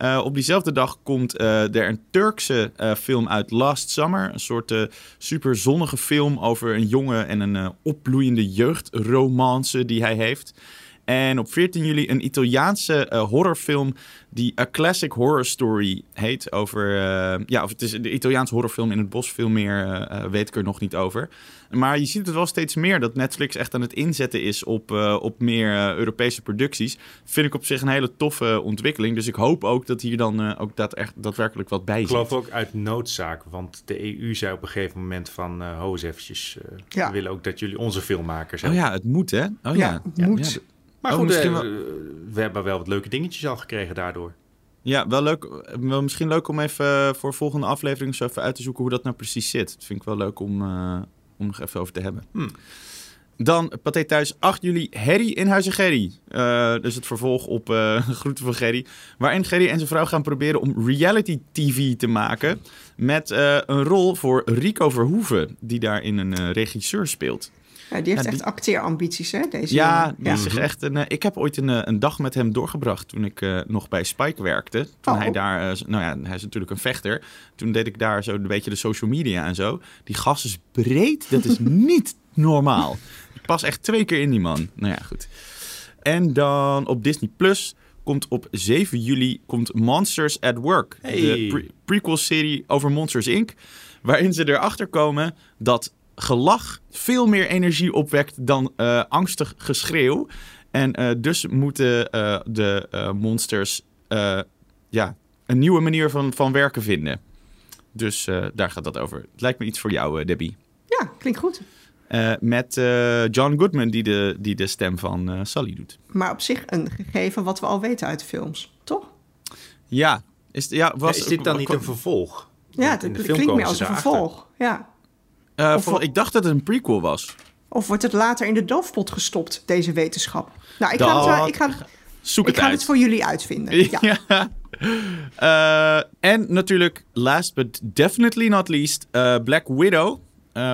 [0.00, 4.30] Eh, op diezelfde dag komt eh, er een Turkse film uit Last Summer.
[4.32, 4.82] Een soort eh,
[5.18, 10.54] super zonnige film over een jongen en een opbloeiende jeugdromance die hij heeft.
[11.04, 13.94] En op 14 juli een Italiaanse eh, horrorfilm
[14.28, 16.52] die A Classic Horror Story heet.
[16.52, 19.32] Over, eh, ja, of het is de Italiaanse horrorfilm in het bos.
[19.32, 21.28] Veel meer eh, weet ik er nog niet over.
[21.70, 24.92] Maar je ziet het wel steeds meer dat Netflix echt aan het inzetten is op,
[24.92, 26.98] eh, op meer Europese producties.
[27.24, 29.14] Vind ik op zich een hele toffe ontwikkeling.
[29.14, 32.06] Dus ik hoop ook dat hier dan eh, ook dat echt, daadwerkelijk wat bij Ik
[32.08, 32.16] zit.
[32.16, 35.62] geloof ook uit noodzaak, want de EU zei op een gegeven moment van...
[35.62, 37.06] eh ho eens eventjes, eh, Ja.
[37.06, 38.86] we willen ook dat jullie onze filmmakers Oh helpen.
[38.88, 39.44] ja, het moet hè?
[39.44, 40.60] Oh ja, Ja, het moet.
[41.00, 41.70] Maar Oh, goed, misschien eh, wel-
[42.32, 44.32] we hebben wel wat leuke dingetjes al gekregen daardoor.
[44.82, 45.62] Ja, wel leuk.
[45.80, 48.90] Wel misschien leuk om even eh, voor volgende aflevering zo even uit te zoeken hoe
[48.92, 49.74] dat nou precies zit.
[49.74, 50.98] Dat vind ik wel leuk om, eh,
[51.38, 52.24] om nog even over te hebben.
[52.32, 52.50] Hmm.
[53.36, 56.12] Dan Pathé Thuis 8 juli, Harry in Huizen Gerry.
[56.28, 58.86] Eh, dus het vervolg op eh Groeten van Gerry.
[59.18, 62.60] Waarin Gerry en zijn vrouw gaan proberen om reality TV te maken.
[62.96, 63.30] Met
[63.66, 67.50] een rol voor Rico Verhoeven, die daarin een regisseur speelt.
[67.90, 69.40] Ja, die heeft Ja, echt die- acteerambities, hè?
[69.50, 70.16] Deze Ja, jongen.
[70.18, 72.52] die is zich echt een, eh, ik heb ooit een, eh, een dag met hem
[72.52, 74.88] doorgebracht toen ik eh, nog bij Spike werkte.
[75.00, 75.20] Toen Oh.
[75.20, 77.22] hij daar, eh, nou ja, hij is natuurlijk een vechter.
[77.54, 79.80] Toen deed ik daar zo een beetje de social media en zo.
[80.04, 81.58] Die gast is breed, dat is
[81.90, 82.96] niet normaal.
[83.34, 84.68] Ik pas echt twee keer in die man.
[84.74, 85.28] Nou ja, goed.
[86.02, 87.74] En dan op Disney Plus
[88.04, 90.98] komt op 7 juli komt Monsters at Work.
[91.02, 91.20] Hey.
[91.20, 93.52] De pre- prequel-serie over Monsters Inc.
[94.02, 100.26] Waarin ze erachter komen dat gelach veel meer energie opwekt dan eh, angstig geschreeuw.
[100.70, 104.40] En eh, dus moeten eh, de eh, monsters eh,
[104.88, 107.20] ja, een nieuwe manier van, van werken vinden.
[107.92, 109.18] Dus eh, daar gaat dat over.
[109.18, 110.56] Het lijkt me iets voor jou, Debbie.
[110.86, 111.60] Ja, klinkt goed.
[112.08, 115.98] Eh, met eh, John Goodman, die de, die de stem van eh, Sally doet.
[116.06, 119.06] Maar op zich een gegeven wat we al weten uit de films, toch?
[119.86, 122.48] Ja, is, ja, was, is dit dan niet een vervolg?
[122.70, 124.46] Ja, het klinkt meer als een vervolg.
[124.58, 124.88] Ja.
[125.60, 127.34] Eh, Of- ik dacht dat het een prequel was.
[127.68, 130.50] Of wordt het later in de doofpot gestopt, deze wetenschap?
[130.78, 131.68] Nou, ik ga, het, wel- ik ga,
[132.20, 132.76] Zoek ik het ga uit.
[132.78, 133.74] het voor jullie uitvinden.
[133.90, 133.98] Ja.
[134.00, 134.48] Ja.
[135.36, 140.18] Eh, en natuurlijk, last but definitely not least, eh, Black Widow.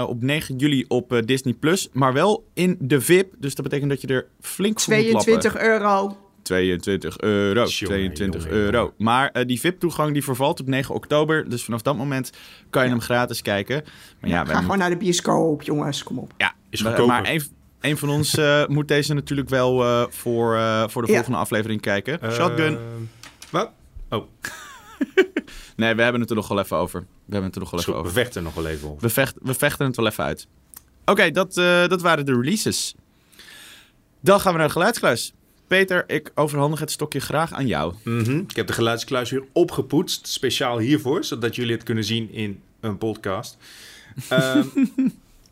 [0.07, 1.89] Op 9 juli op Disney Plus.
[1.93, 3.35] Maar wel in de VIP.
[3.39, 5.23] Dus dat betekent dat je er flink voor moet lappen.
[5.23, 6.17] 22 euro.
[6.47, 7.61] 22 euro.
[7.65, 8.95] Jongen, 22 jongen, euro.
[8.99, 11.49] Maar eh, die VIP-toegang die vervalt op 9 oktober.
[11.49, 12.31] Dus vanaf dat moment
[12.71, 13.85] kan je hem gratis kijken.
[14.21, 16.03] Maar ja, Ga gewoon naar de bioscoop, jongens.
[16.03, 16.33] Kom op.
[16.37, 17.23] ja, Is maar- goedkoper.
[17.23, 17.43] maar een,
[17.81, 21.15] een van ons eh, moet deze natuurlijk wel eh, voor, eh, voor de Ja.
[21.15, 22.33] volgende aflevering kijken.
[22.33, 22.79] Shotgun.
[23.51, 23.71] Wat?
[24.11, 24.25] Oh,
[25.77, 27.01] Nee, we hebben het er nog wel even over.
[27.01, 28.23] We hebben het er nog wel even goed, we over.
[28.23, 29.01] vechten nog wel even over.
[29.03, 30.47] We, vecht, we vechten het wel even uit.
[31.05, 32.95] Oké, dat, eh, dat waren de releases.
[34.21, 35.33] Dan gaan we naar de geluidskluis.
[35.67, 37.95] Peter, ik overhandig het stokje graag aan jou.
[38.05, 38.39] Mhm.
[38.39, 42.99] Ik heb de geluidskluis weer opgepoetst, speciaal hiervoor, zodat jullie het kunnen zien in een
[42.99, 43.57] podcast.
[44.29, 44.67] Ehm,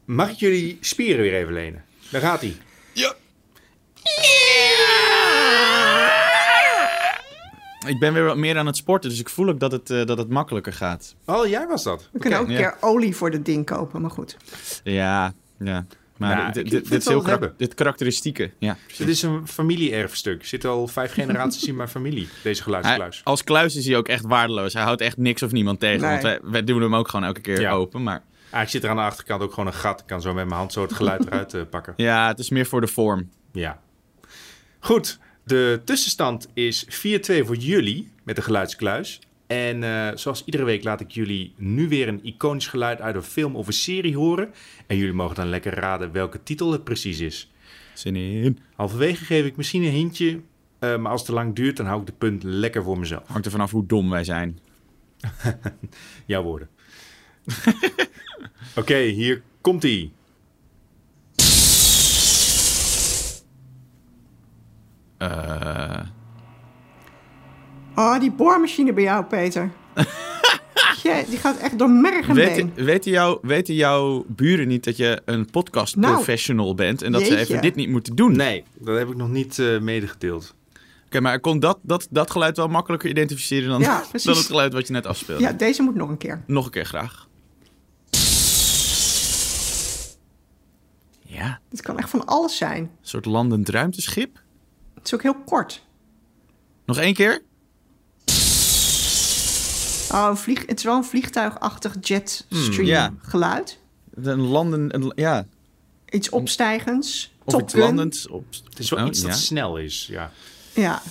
[0.04, 1.84] mag ik jullie spieren weer even lenen?
[2.10, 2.56] Daar gaat hij.
[7.86, 10.04] Ik ben weer wat meer aan het sporten, dus ik voel ook dat het, eh,
[10.04, 11.14] dat het makkelijker gaat.
[11.24, 12.08] Oh, jij was dat.
[12.12, 12.58] We kunnen ook een ja.
[12.58, 14.36] keer olie voor dit ding kopen, maar goed.
[14.84, 15.86] Ja, ja.
[16.16, 17.54] Maar Nou, dit, dit, is heel karak- hebben.
[17.56, 18.50] dit karakteristieke.
[18.58, 18.76] Ja.
[18.98, 20.40] Dit is een familie-erfstuk.
[20.40, 23.20] Er zitten al vijf generaties in mijn familie, deze Hij, geluidskluis.
[23.24, 24.72] als kluis is hij ook echt waardeloos.
[24.72, 26.00] Hij houdt echt niks of niemand tegen.
[26.00, 26.10] Nee.
[26.10, 27.70] Want wij, wij doen hem ook gewoon elke keer Ja.
[27.72, 28.02] open.
[28.02, 30.00] Maar Ah, ik zit er aan de achterkant ook gewoon een gat.
[30.00, 31.94] Ik kan zo met mijn hand zo het geluid eruit eh, pakken.
[31.96, 33.30] ja, het is meer voor de vorm.
[33.52, 33.80] Ja.
[34.80, 39.20] Goed, de tussenstand is 4-2 voor jullie met de geluidskluis.
[39.46, 43.22] En eh, zoals iedere week laat ik jullie nu weer een iconisch geluid uit een
[43.22, 44.54] film of een serie horen.
[44.86, 47.52] En jullie mogen dan lekker raden welke titel het precies is.
[47.94, 48.58] Zin in.
[48.74, 50.40] Halverwege geef ik misschien een hintje,
[50.78, 53.26] eh, maar als het te lang duurt, dan hou ik de punt lekker voor mezelf.
[53.26, 54.58] Hangt er vanaf hoe dom wij zijn.
[56.26, 56.68] Jouw woorden.
[58.76, 60.12] Oké, hier komt-ie.
[65.18, 65.83] Eh,
[67.96, 69.70] Oh, die boormachine bij jou, Peter.
[71.02, 74.96] Jee, die gaat echt door merg en weten, weten, jou, weten jouw buren niet dat
[74.96, 78.36] je een podcast Nou, professional bent en dat ze even dit niet moeten doen?
[78.36, 80.54] Nee, dat heb ik nog niet eh, medegedeeld.
[81.06, 84.46] Oké, maar ik kon dat, dat, dat geluid wel makkelijker identificeren dan, Ja, dan het
[84.46, 85.42] geluid wat je net afspeelde.
[85.42, 86.42] Ja, deze moet nog een keer.
[86.46, 87.28] Nog een keer graag.
[91.22, 92.82] Ja, Het kan echt van alles zijn.
[92.82, 94.40] een soort landend ruimteschip.
[94.94, 95.84] Het is ook heel kort.
[96.86, 97.42] Nog één keer?
[100.12, 103.14] Oh, een vlieg, het is wel een vliegtuigachtig jetstream Hmm, ja.
[103.22, 103.78] geluid.
[104.14, 104.94] Een landen...
[104.94, 105.46] Een, ja,
[106.08, 107.32] Iets opstijgends.
[107.44, 108.28] of iets landends.
[108.28, 110.30] Op, Het is wel Oh, iets dat snel is, ja.
[110.74, 111.02] Ja,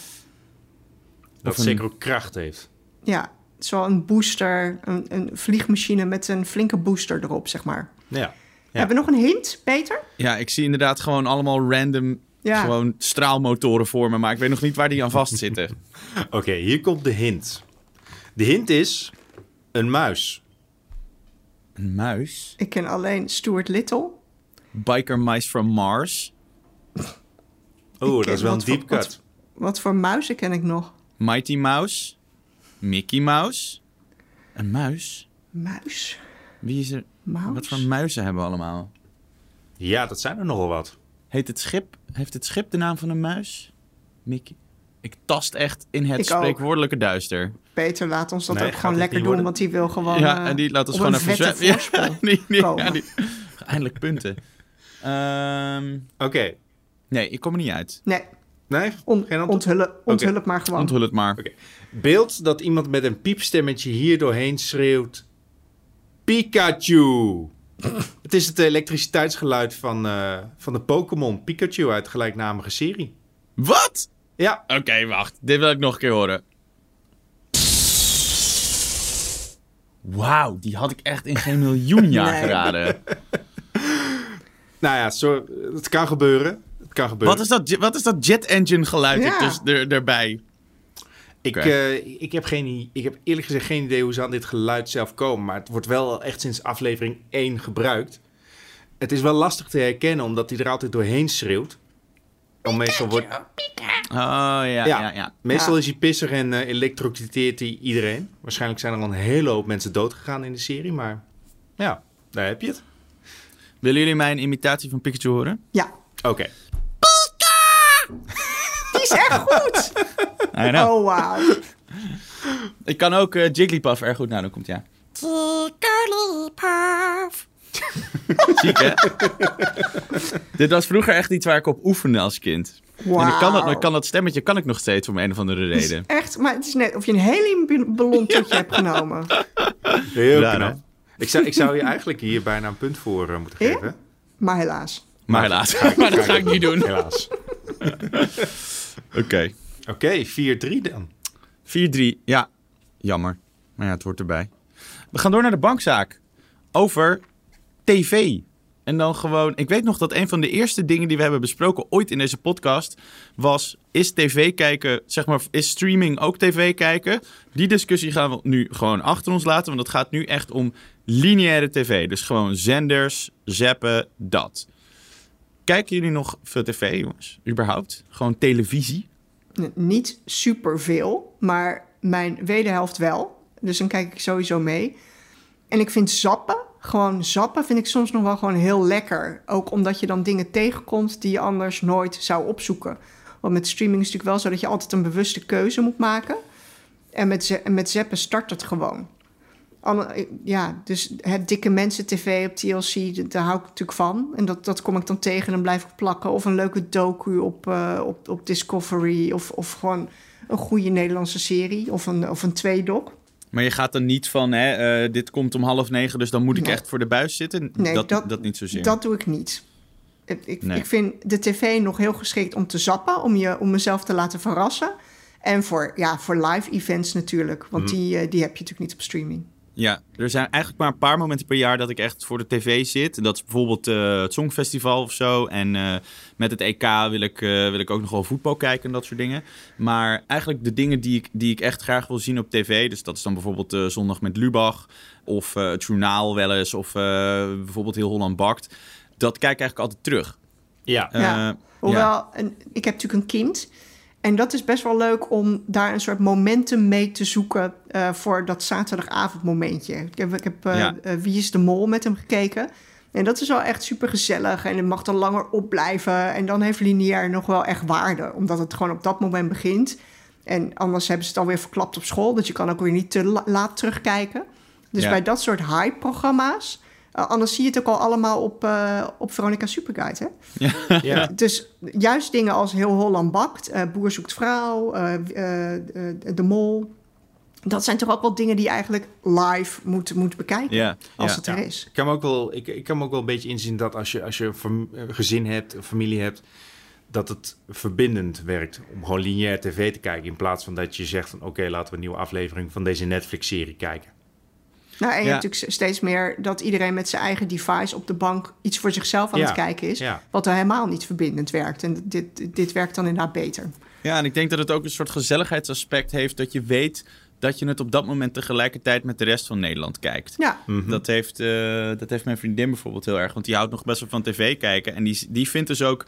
[1.41, 2.69] Dat een- zeker ook kracht heeft.
[3.03, 3.31] ja.
[3.55, 7.89] Het is wel een booster, een, een vliegmachine met een flinke booster erop, zeg maar.
[8.07, 8.33] Ja.
[8.71, 9.99] Hebben we nog een hint, Peter?
[10.17, 12.61] Ja, ik zie inderdaad gewoon allemaal random Ja.
[12.61, 15.69] gewoon straalmotoren voor me, maar ik weet nog niet waar die aan vastzitten.
[16.29, 17.63] Oké, hier komt de hint.
[18.33, 19.11] De hint is
[19.71, 20.43] een muis.
[21.73, 22.53] Een muis?
[22.57, 24.09] Ik ken alleen Stuart Little.
[24.71, 26.33] Biker Mice from Mars?
[27.99, 28.97] Oh, dat is wel een voor- deep cut.
[29.05, 29.21] Wat,
[29.53, 30.93] wat voor muizen ken ik nog?
[31.17, 32.13] Mighty Mouse?
[32.79, 33.79] Mickey Mouse?
[34.53, 35.29] Een muis?
[35.49, 36.19] Muis?
[36.59, 37.03] Wie is er?
[37.23, 37.53] Mouse?
[37.53, 38.91] Wat voor muizen hebben we allemaal?
[39.77, 40.97] Ja, dat zijn er nogal wat.
[41.27, 43.73] Heet het schip, heeft het schip de naam van een muis?
[44.23, 44.55] Mickey?
[45.01, 46.37] Ik tast echt in het Ik ook.
[46.37, 47.51] spreekwoordelijke duister.
[47.73, 49.43] Peter laat ons dat Nee, ook gewoon lekker doen, worden?
[49.43, 52.11] want hij wil gewoon ja, eh, en die laat ons gewoon een even vette zwemmen.
[52.21, 53.03] Ja, die, die, ja, die-
[53.65, 54.35] Eindelijk punten.
[55.01, 56.53] Ehm, Oké.
[57.09, 58.01] nee, ik kom er niet uit.
[58.03, 58.21] Nee,
[58.67, 58.91] Nee?
[59.05, 60.79] on, Geen onthullen, onthul het maar gewoon.
[60.79, 61.37] Onthul het maar.
[61.39, 61.51] Oké.
[61.91, 65.25] Beeld dat iemand met een piepstemmetje hier doorheen schreeuwt...
[66.23, 67.47] Pikachu!
[68.21, 73.15] het is het elektriciteitsgeluid van, eh, van de Pokémon Pikachu uit de gelijknamige serie.
[73.53, 74.09] Wat?
[74.35, 75.37] Ja, Oké, wacht.
[75.41, 76.41] Dit wil ik nog een keer horen.
[80.03, 82.41] Wauw, die had ik echt in geen miljoen jaar Nee.
[82.41, 83.03] geraden.
[84.79, 86.63] nou ja, zo, het kan gebeuren.
[86.79, 87.37] Het kan gebeuren.
[87.37, 89.33] Wat is dat, wat is dat jet engine geluid Ja.
[89.33, 90.39] er dus er, erbij?
[91.41, 94.45] Ik, eh, ik, heb geen, ik heb eerlijk gezegd geen idee hoe ze aan dit
[94.45, 95.45] geluid zelf komen.
[95.45, 98.19] Maar het wordt wel echt sinds aflevering 1 gebruikt.
[98.97, 101.77] Het is wel lastig te herkennen, omdat hij er altijd doorheen schreeuwt.
[102.61, 103.27] En meestal wordt,
[104.11, 105.11] Oh, ja, ja, Ja.
[105.13, 105.33] ja.
[105.41, 105.79] meestal Ja.
[105.79, 108.29] is hij pissig en eh elektrocuteert hij iedereen.
[108.41, 110.91] Waarschijnlijk zijn er al een hele hoop mensen doodgegaan in de serie.
[110.91, 111.23] Maar
[111.75, 112.81] ja, daar heb je het.
[113.79, 115.59] Willen jullie mijn imitatie van Pikachu horen?
[115.71, 115.91] Ja,
[116.21, 116.49] Oké.
[118.91, 119.91] die is echt goed.
[120.65, 120.91] I know.
[120.91, 121.55] Oh, wauw.
[122.83, 124.29] Ik kan ook eh, Jigglypuff erg goed.
[124.29, 124.83] Nou, dan komt ja.
[128.55, 128.93] Ziek, hè?
[130.55, 132.81] Dit was vroeger echt iets waar ik op oefende als kind.
[132.95, 135.39] En ik kan, dat, ik kan dat stemmetje kan ik nog steeds om een of
[135.39, 136.03] andere reden.
[136.07, 139.25] Echt, maar het is net of je een heliumballon tot je hebt genomen.
[140.13, 140.69] Heel Ja, knap.
[140.69, 140.75] hè?
[141.23, 143.73] Ik zou, ik zou je eigenlijk hier bijna een punt voor eh, moeten Ja?
[143.73, 143.95] geven.
[144.37, 145.07] Maar helaas.
[145.25, 145.81] Maar helaas.
[145.97, 146.83] maar dat ga ik niet doen.
[146.83, 146.87] Oké.
[146.87, 147.29] Helaas.
[149.89, 151.09] Oké, 4-3 dan.
[152.17, 152.17] 4-3.
[152.25, 152.49] Ja,
[152.97, 153.37] jammer.
[153.75, 154.49] Maar ja, het hoort erbij.
[155.11, 156.19] We gaan door naar de bankzaak.
[156.71, 157.19] Over
[157.83, 158.37] tv.
[158.83, 159.53] En dan gewoon...
[159.55, 162.17] Ik weet nog dat een van de eerste dingen die we hebben besproken ooit in
[162.17, 163.01] deze podcast
[163.35, 163.77] was...
[163.91, 167.21] Is tv kijken, zeg maar, is streaming ook tv kijken?
[167.53, 169.65] Die discussie gaan we nu gewoon achter ons laten.
[169.65, 170.73] Want het gaat nu echt om
[171.05, 172.09] lineaire tv.
[172.09, 174.67] Dus gewoon zenders, zappen, dat.
[175.63, 177.39] Kijken jullie nog veel tv, jongens?
[177.47, 178.03] Überhaupt?
[178.09, 179.07] Gewoon televisie?
[179.73, 183.41] Niet superveel, maar mijn wederhelft wel.
[183.61, 184.95] Dus dan kijk ik sowieso mee.
[185.67, 189.41] En ik vind zappen, gewoon zappen, vind ik soms nog wel gewoon heel lekker.
[189.45, 192.97] Ook omdat je dan dingen tegenkomt die je anders nooit zou opzoeken.
[193.39, 195.97] Want met streaming is het natuurlijk wel zo dat je altijd een bewuste keuze moet
[195.97, 196.35] maken.
[197.11, 199.07] En met, met zappen start het gewoon.
[200.43, 204.33] Ja, dus het dikke mensen tv op TLC, daar hou ik natuurlijk van.
[204.35, 206.31] En dat, dat kom ik dan tegen en blijf ik plakken.
[206.31, 209.31] Of een leuke docu op, eh, op, op Discovery.
[209.31, 210.09] Of, of gewoon
[210.47, 211.91] een goede Nederlandse serie.
[211.91, 213.11] Of een, of een tweedok.
[213.53, 216.43] Maar je gaat dan niet van, hè, eh, dit komt om half negen, dus dan
[216.43, 216.73] moet ik Nee.
[216.73, 217.71] echt voor de buis zitten?
[217.75, 218.83] Nee, dat, dat- dat, niet zozeer.
[218.83, 219.63] Dat doe ik niet.
[220.25, 220.77] Ik, Nee.
[220.77, 223.21] ik vind de tv nog heel geschikt om te zappen.
[223.23, 224.93] Om, je, om mezelf te laten verrassen.
[225.41, 227.65] En voor, ja, voor live events natuurlijk.
[227.69, 227.93] Want Mhm.
[227.93, 229.43] die, eh, die heb je natuurlijk niet op streaming.
[229.75, 232.47] Ja, er zijn eigenlijk maar een paar momenten per jaar dat ik echt voor de
[232.47, 233.17] tv zit.
[233.17, 235.45] En dat is bijvoorbeeld eh, het Songfestival of zo.
[235.45, 235.95] En eh,
[236.37, 239.05] met het EK wil ik, eh, wil ik ook nog wel voetbal kijken en dat
[239.05, 239.43] soort dingen.
[239.77, 242.89] Maar eigenlijk de dingen die ik, die ik echt graag wil zien op tv.
[242.89, 244.87] Dus dat is dan bijvoorbeeld eh, Zondag met Lubach.
[245.23, 246.73] Of eh, het journaal wel eens.
[246.73, 247.01] Of eh,
[247.63, 248.75] bijvoorbeeld Heel Holland Bakt.
[249.17, 250.37] Dat kijk ik eigenlijk altijd terug.
[250.83, 251.11] Ja.
[251.11, 251.57] Eh, Ja.
[251.79, 253.69] Hoewel, een, ik heb natuurlijk een kind.
[254.23, 258.13] En dat is best wel leuk om daar een soort momentum mee te zoeken eh,
[258.13, 259.93] voor dat zaterdagavondmomentje.
[259.95, 260.95] Ik heb, ik heb Ja.
[261.03, 262.69] eh, Wie is de Mol met hem gekeken.
[263.11, 264.65] En dat is wel echt super gezellig.
[264.65, 266.33] En het mag dan langer opblijven.
[266.33, 268.31] En dan heeft lineair nog wel echt waarde.
[268.35, 269.97] Omdat het gewoon op dat moment begint.
[270.43, 272.33] En anders hebben ze het alweer verklapt op school.
[272.33, 274.43] Dus je kan ook weer niet te la- laat terugkijken.
[274.89, 275.09] Dus Ja.
[275.09, 276.81] bij dat soort hype-programma's...
[277.13, 280.95] eh, anders zie je het ook al allemaal op, eh, op Veronica Superguide, hè?
[281.01, 281.27] ja.
[281.35, 286.43] Dus juist dingen als Heel Holland Bakt, eh, Boer zoekt vrouw, eh, eh, eh, De
[286.43, 286.93] Mol.
[287.63, 290.75] Dat zijn toch ook wel dingen die je eigenlijk live moet, moet bekijken.
[290.77, 291.37] Ja, als ja.
[291.37, 291.63] het er Ja.
[291.63, 291.85] is.
[291.87, 293.95] Ik kan, me ook wel, ik, ik kan me ook wel een beetje inzien dat
[293.95, 294.51] als je, als je
[295.07, 296.41] gezin hebt, een familie hebt,
[297.11, 300.29] dat het verbindend werkt om gewoon lineair tv te kijken.
[300.29, 303.05] In plaats van dat je zegt van oké, laten we een nieuwe aflevering van deze
[303.05, 304.11] Netflix-serie kijken.
[304.99, 305.31] Nou, en je Ja.
[305.31, 308.91] hebt natuurlijk steeds meer dat iedereen met zijn eigen device op de bank iets voor
[308.91, 309.45] zichzelf aan Ja.
[309.45, 309.97] het kijken is.
[309.97, 310.23] Ja.
[310.31, 311.83] Wat er helemaal niet verbindend werkt.
[311.83, 313.69] En dit, dit werkt dan inderdaad beter.
[314.01, 317.05] Ja, en ik denk dat het ook een soort gezelligheidsaspect heeft dat je weet
[317.39, 320.33] dat je het op dat moment tegelijkertijd met de rest van Nederland kijkt.
[320.37, 321.47] Ja, Dat, heeft, eh,
[321.97, 323.33] dat heeft mijn vriendin bijvoorbeeld heel erg.
[323.33, 324.95] Want die houdt nog best wel van tv kijken.
[324.95, 326.05] En die, die vindt dus ook,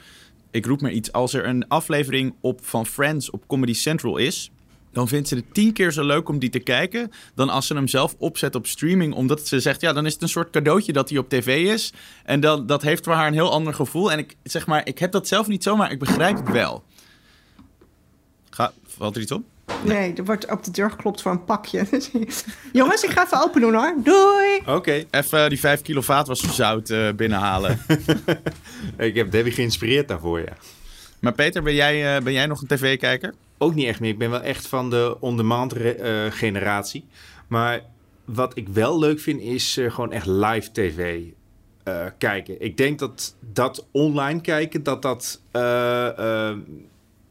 [0.52, 4.52] ik roep maar iets, als er een aflevering op, van Friends op Comedy Central is.
[4.96, 7.12] Dan vindt ze het tien keer zo leuk om die te kijken.
[7.34, 9.14] dan als ze hem zelf opzet op streaming.
[9.14, 11.94] Omdat ze zegt, ja, dan is het een soort cadeautje dat hij op tv is.
[12.24, 14.12] En dan, dat heeft voor haar een heel ander gevoel.
[14.12, 16.84] En ik zeg maar, ik heb dat zelf niet zo, maar ik begrijp het wel.
[18.50, 19.44] Ga, valt er iets op?
[19.84, 21.88] nee, er wordt op de deur geklopt voor een pakje.
[22.74, 23.96] Jongens, ik ga even open doen hoor.
[24.04, 24.62] Doei!
[24.66, 27.80] Oké, Even die 5 kilo vaatwasserzout eh binnenhalen.
[28.98, 30.54] ik heb Debbie geïnspireerd daarvoor, ja.
[31.20, 33.34] maar Peter, ben jij, eh, ben jij nog een tv-kijker?
[33.58, 34.10] Ook niet echt meer.
[34.12, 37.06] Ik ben wel echt van de on-demand eh, generatie.
[37.48, 37.82] Maar
[38.26, 41.24] wat ik wel leuk vind, is eh, gewoon echt live tv
[41.84, 42.62] eh, kijken.
[42.62, 45.42] Ik denk dat dat online kijken, dat dat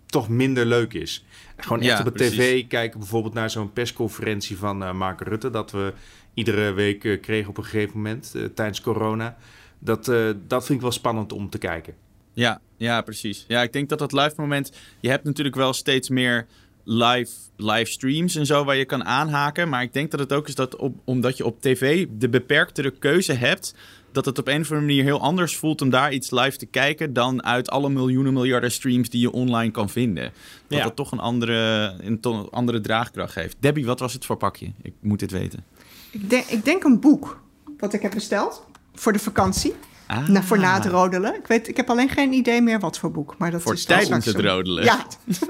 [0.07, 1.25] toch minder leuk is.
[1.57, 2.37] Gewoon echt Ja, op de precies.
[2.37, 5.93] tv kijken, bijvoorbeeld naar zo'n persconferentie van Mark Rutte, dat we
[6.35, 9.37] iedere week kregen op een gegeven moment tijdens corona.
[9.79, 10.05] Dat,
[10.47, 11.95] dat vind ik wel spannend om te kijken.
[12.35, 13.45] Ja, ja, precies.
[13.49, 14.71] Ja, ik denk dat dat live moment...
[15.01, 16.47] Je hebt natuurlijk wel steeds meer
[16.85, 19.69] live, live streams en zo waar je kan aanhaken.
[19.69, 22.91] Maar ik denk dat het ook is dat op, omdat je op tv de beperktere
[22.91, 23.75] keuze hebt.
[24.13, 26.67] Dat het op een of andere manier heel anders voelt om daar iets live te
[26.67, 27.13] kijken.
[27.13, 30.33] dan uit alle miljoenen miljarden streams die je online kan vinden.
[30.69, 30.85] Dat Ja.
[30.85, 31.55] het toch een andere,
[32.01, 33.57] een to- andere draagkracht heeft.
[33.61, 34.73] Debbie, wat was het voor pakje?
[34.83, 35.65] Ik moet dit weten.
[36.11, 37.41] Ik denk, ik denk een boek
[37.79, 39.75] wat ik heb besteld voor de vakantie.
[40.07, 40.29] Ah.
[40.29, 41.35] Nou, voor na het rodelen.
[41.35, 43.35] Ik, weet, ik heb alleen geen idee meer wat voor boek.
[43.39, 44.85] Maar dat Voor is tijdens straks het rodelen.
[44.85, 45.07] Ja,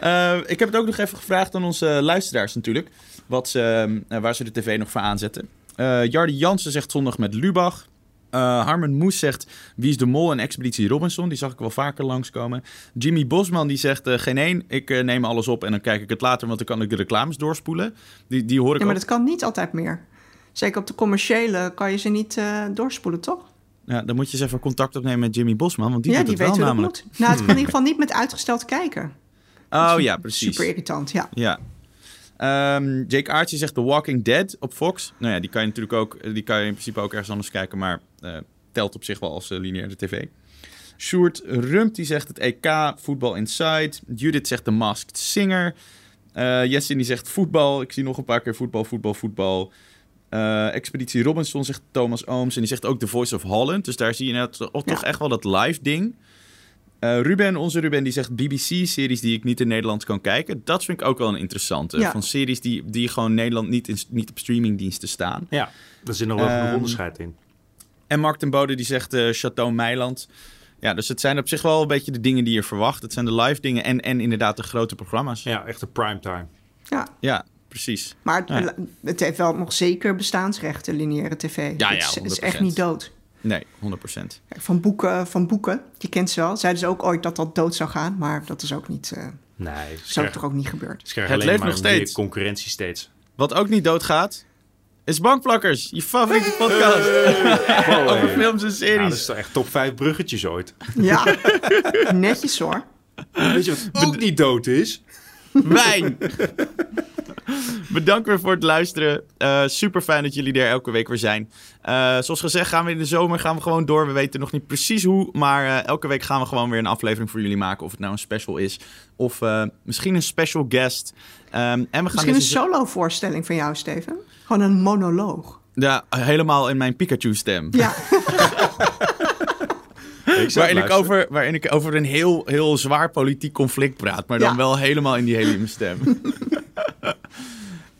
[0.00, 2.88] Eh, ik heb het ook nog even gevraagd aan onze luisteraars natuurlijk.
[3.26, 5.48] Wat ze, eh, waar ze de tv nog voor aanzetten.
[5.76, 7.86] Eh Jardi Jansen zegt zondag met Lubach.
[8.30, 11.28] Eh Harmon Moes zegt Wie is de Mol en Expeditie Robinson.
[11.28, 12.64] Die zag ik wel vaker langskomen.
[12.94, 14.64] Jimmy Bosman die zegt eh, geen één.
[14.68, 16.46] Ik neem alles op en dan kijk ik het later.
[16.46, 17.94] Want dan kan ik de reclames doorspoelen.
[18.28, 19.00] Die, die hoor ik ja, maar ook.
[19.00, 20.04] dat kan niet altijd meer.
[20.52, 23.48] Zeker op de commerciële kan je ze niet eh, doorspoelen, toch?
[23.84, 25.90] Ja, dan moet je eens even contact opnemen met Jimmy Bosman.
[25.90, 27.02] Want die ja, doet die het weet wel namelijk.
[27.04, 27.18] moet.
[27.18, 29.12] Nou, het kan in ieder geval niet met uitgesteld kijken.
[29.70, 30.48] Oh ja, precies.
[30.48, 31.28] Super irritant, ja.
[31.34, 31.58] Ja.
[32.36, 35.12] Ehm, Jake Archie zegt The Walking Dead op Fox.
[35.18, 37.50] Nou ja, die kan je natuurlijk ook, die kan je in principe ook ergens anders
[37.50, 38.36] kijken, maar eh,
[38.72, 40.24] telt op zich wel als eh, lineaire tv.
[40.96, 43.92] Sjoerd Rumpt die zegt het EK, Voetbal Inside.
[44.16, 45.74] Judith zegt The Masked Singer.
[46.32, 47.80] Eh Jessin die zegt voetbal.
[47.80, 49.72] Ik zie nog een paar keer voetbal, voetbal, voetbal.
[50.30, 52.54] Eh, Expeditie Robinson zegt Thomas Ooms.
[52.54, 53.84] En die zegt ook The Voice of Holland.
[53.84, 56.14] Dus daar zie je net toch echt wel dat live ding.
[56.98, 60.62] Eh, Ruben, onze Ruben, die zegt BBC-series die ik niet in Nederland kan kijken.
[60.64, 61.98] Dat vind ik ook wel een interessante.
[61.98, 62.10] Ja.
[62.10, 65.46] Van series die, die gewoon Nederland niet, in, niet op streamingdiensten staan.
[65.50, 65.70] Ja,
[66.04, 67.34] daar zit nog wel genoeg Ehm, onderscheid in.
[68.06, 70.28] En Mark ten Bode die zegt eh Chateau Meiland.
[70.80, 73.02] Ja, dus het zijn op zich wel een beetje de dingen die je verwacht.
[73.02, 75.42] Het zijn de live dingen en, en inderdaad de grote programma's.
[75.42, 76.46] Ja, echt een primetime.
[76.88, 77.08] ja.
[77.20, 78.14] Ja, precies.
[78.22, 78.74] Maar het, Ja.
[79.04, 81.56] het heeft wel nog zeker bestaansrechten, lineaire tv.
[81.56, 82.42] Ja, het, ja, is, het is 100%.
[82.42, 83.12] echt niet dood.
[83.40, 84.40] Nee, 100%.
[84.48, 86.56] Kijk, Van boeken, van boeken, je kent ze wel.
[86.56, 88.16] Zeiden ze ook ooit dat dat dood zou gaan.
[88.18, 91.12] Maar dat is ook niet, eh Nee, ze zo krijgen, toch ook niet gebeurd.
[91.14, 92.12] Het alleen leeft maar nog steeds.
[92.12, 93.10] concurrentie steeds.
[93.34, 94.44] Wat ook niet doodgaat,
[95.04, 95.88] is Bankplakkers.
[95.90, 97.08] Je favoriete podcast
[98.10, 99.08] over films en Ja, series.
[99.08, 100.74] dat is toch echt top 5 bruggetjes ooit.
[100.96, 101.36] Ja,
[102.14, 102.84] netjes hoor.
[103.32, 105.02] Weet je wat ook niet dood is?
[105.52, 106.18] Wijn.
[107.88, 109.22] Bedankt weer voor het luisteren.
[109.66, 111.50] super fijn dat jullie er elke week weer zijn.
[111.82, 114.06] Eh, zoals gezegd gaan we in de zomer gaan we gewoon door.
[114.06, 115.28] We weten nog niet precies hoe.
[115.32, 117.84] Maar eh, elke week gaan we gewoon weer een aflevering voor jullie maken.
[117.84, 118.80] Of het nou een special is.
[119.16, 119.40] Of
[119.82, 121.12] misschien een special guest.
[121.50, 124.16] Ehm, en we gaan Misschien een deze- solo-voorstelling van jou, Steven.
[124.44, 125.58] Gewoon een monoloog.
[125.74, 127.68] Ja, helemaal in mijn Pikachu-stem.
[127.70, 127.94] Ja,
[130.54, 134.26] Waarin ik, over, waarin ik over een heel, heel zwaar politiek conflict praat.
[134.28, 134.56] Maar dan Ja.
[134.56, 135.98] wel helemaal in die heliumstem.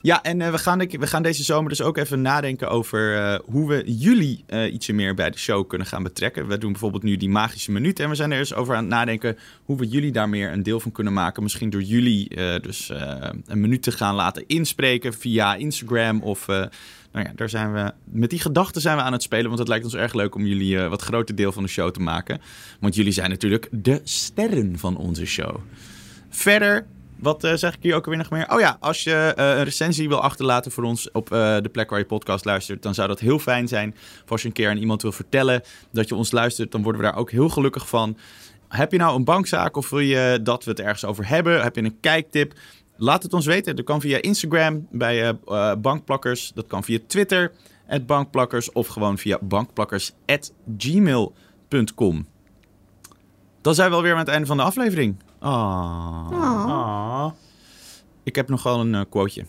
[0.02, 3.16] ja, en eh, we, gaan, de- we gaan deze zomer dus ook even nadenken over
[3.16, 6.46] eh, hoe we jullie eh, ietsje meer bij de show kunnen gaan betrekken.
[6.48, 8.00] We doen bijvoorbeeld nu die magische minuut.
[8.00, 10.62] En we zijn er eens over aan het nadenken hoe we jullie daar meer een
[10.62, 11.42] deel van kunnen maken.
[11.42, 13.16] Misschien door jullie eh, dus eh,
[13.46, 16.46] een minuut te gaan laten inspreken via Instagram of...
[17.12, 19.46] nou ja, daar zijn we, met die gedachten zijn we aan het spelen.
[19.46, 21.90] Want het lijkt ons erg leuk om jullie eh, wat groter deel van de show
[21.90, 22.40] te maken.
[22.80, 25.56] Want jullie zijn natuurlijk de sterren van onze show.
[26.28, 26.86] Verder,
[27.16, 28.50] wat eh, zeg ik hier ook alweer nog meer?
[28.52, 31.98] Oh ja, als je eh, een recensie wil achterlaten voor ons op de plek waar
[31.98, 33.94] je podcast luistert, dan zou dat heel fijn zijn.
[34.24, 37.00] Of als je een keer aan iemand wil vertellen dat je ons luistert, dan worden
[37.00, 38.16] we daar ook heel gelukkig van.
[38.68, 41.62] Heb je nou een bankzaak of wil je dat we het ergens over hebben?
[41.62, 42.52] Heb je een kijktip?
[43.02, 43.76] Laat het ons weten.
[43.76, 46.52] Dat kan via Instagram bij eh, eh, Bankplakkers.
[46.54, 47.52] Dat kan via Twitter,
[48.06, 48.72] Bankplakkers.
[48.72, 52.26] Of gewoon via bankplakkers.gmail.com.
[53.60, 55.16] Dan zijn we alweer aan het einde van de aflevering.
[55.38, 56.30] Ah.
[56.30, 57.30] Ah.
[58.22, 59.46] Ik heb nog wel een eh, quoteje.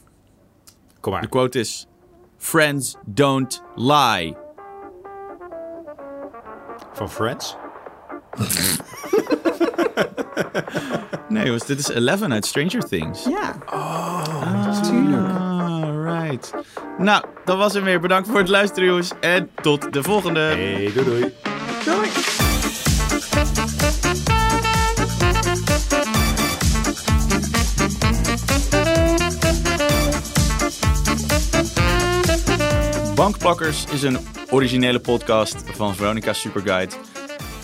[1.00, 1.30] Kom De maar.
[1.30, 1.88] quote is...
[2.38, 4.36] Friends don't lie.
[6.94, 7.56] Van Friends?
[11.32, 13.24] Nee jongens, dit is Eleven uit Stranger Things.
[13.24, 13.56] ja.
[14.66, 15.28] Natuurlijk.
[15.34, 16.54] Ah, right.
[16.98, 18.00] Nou, dat was hem weer.
[18.00, 19.12] Bedankt voor het luisteren jongens.
[19.20, 20.40] En tot de volgende.
[20.40, 21.34] Hey, doei doei.
[21.86, 22.10] Doei.
[33.16, 34.18] Bankplakkers is een
[34.50, 36.96] originele podcast van Veronica Superguide.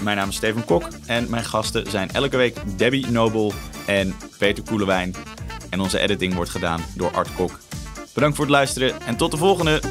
[0.02, 3.54] Mijn naam is Steven Kok en mijn gasten zijn elke week Debbie Nobel
[3.86, 5.16] en Peter Koelewijn.
[5.70, 7.60] En onze editing wordt gedaan door Art Kok.
[8.14, 9.82] Bedankt voor het luisteren en tot de volgende!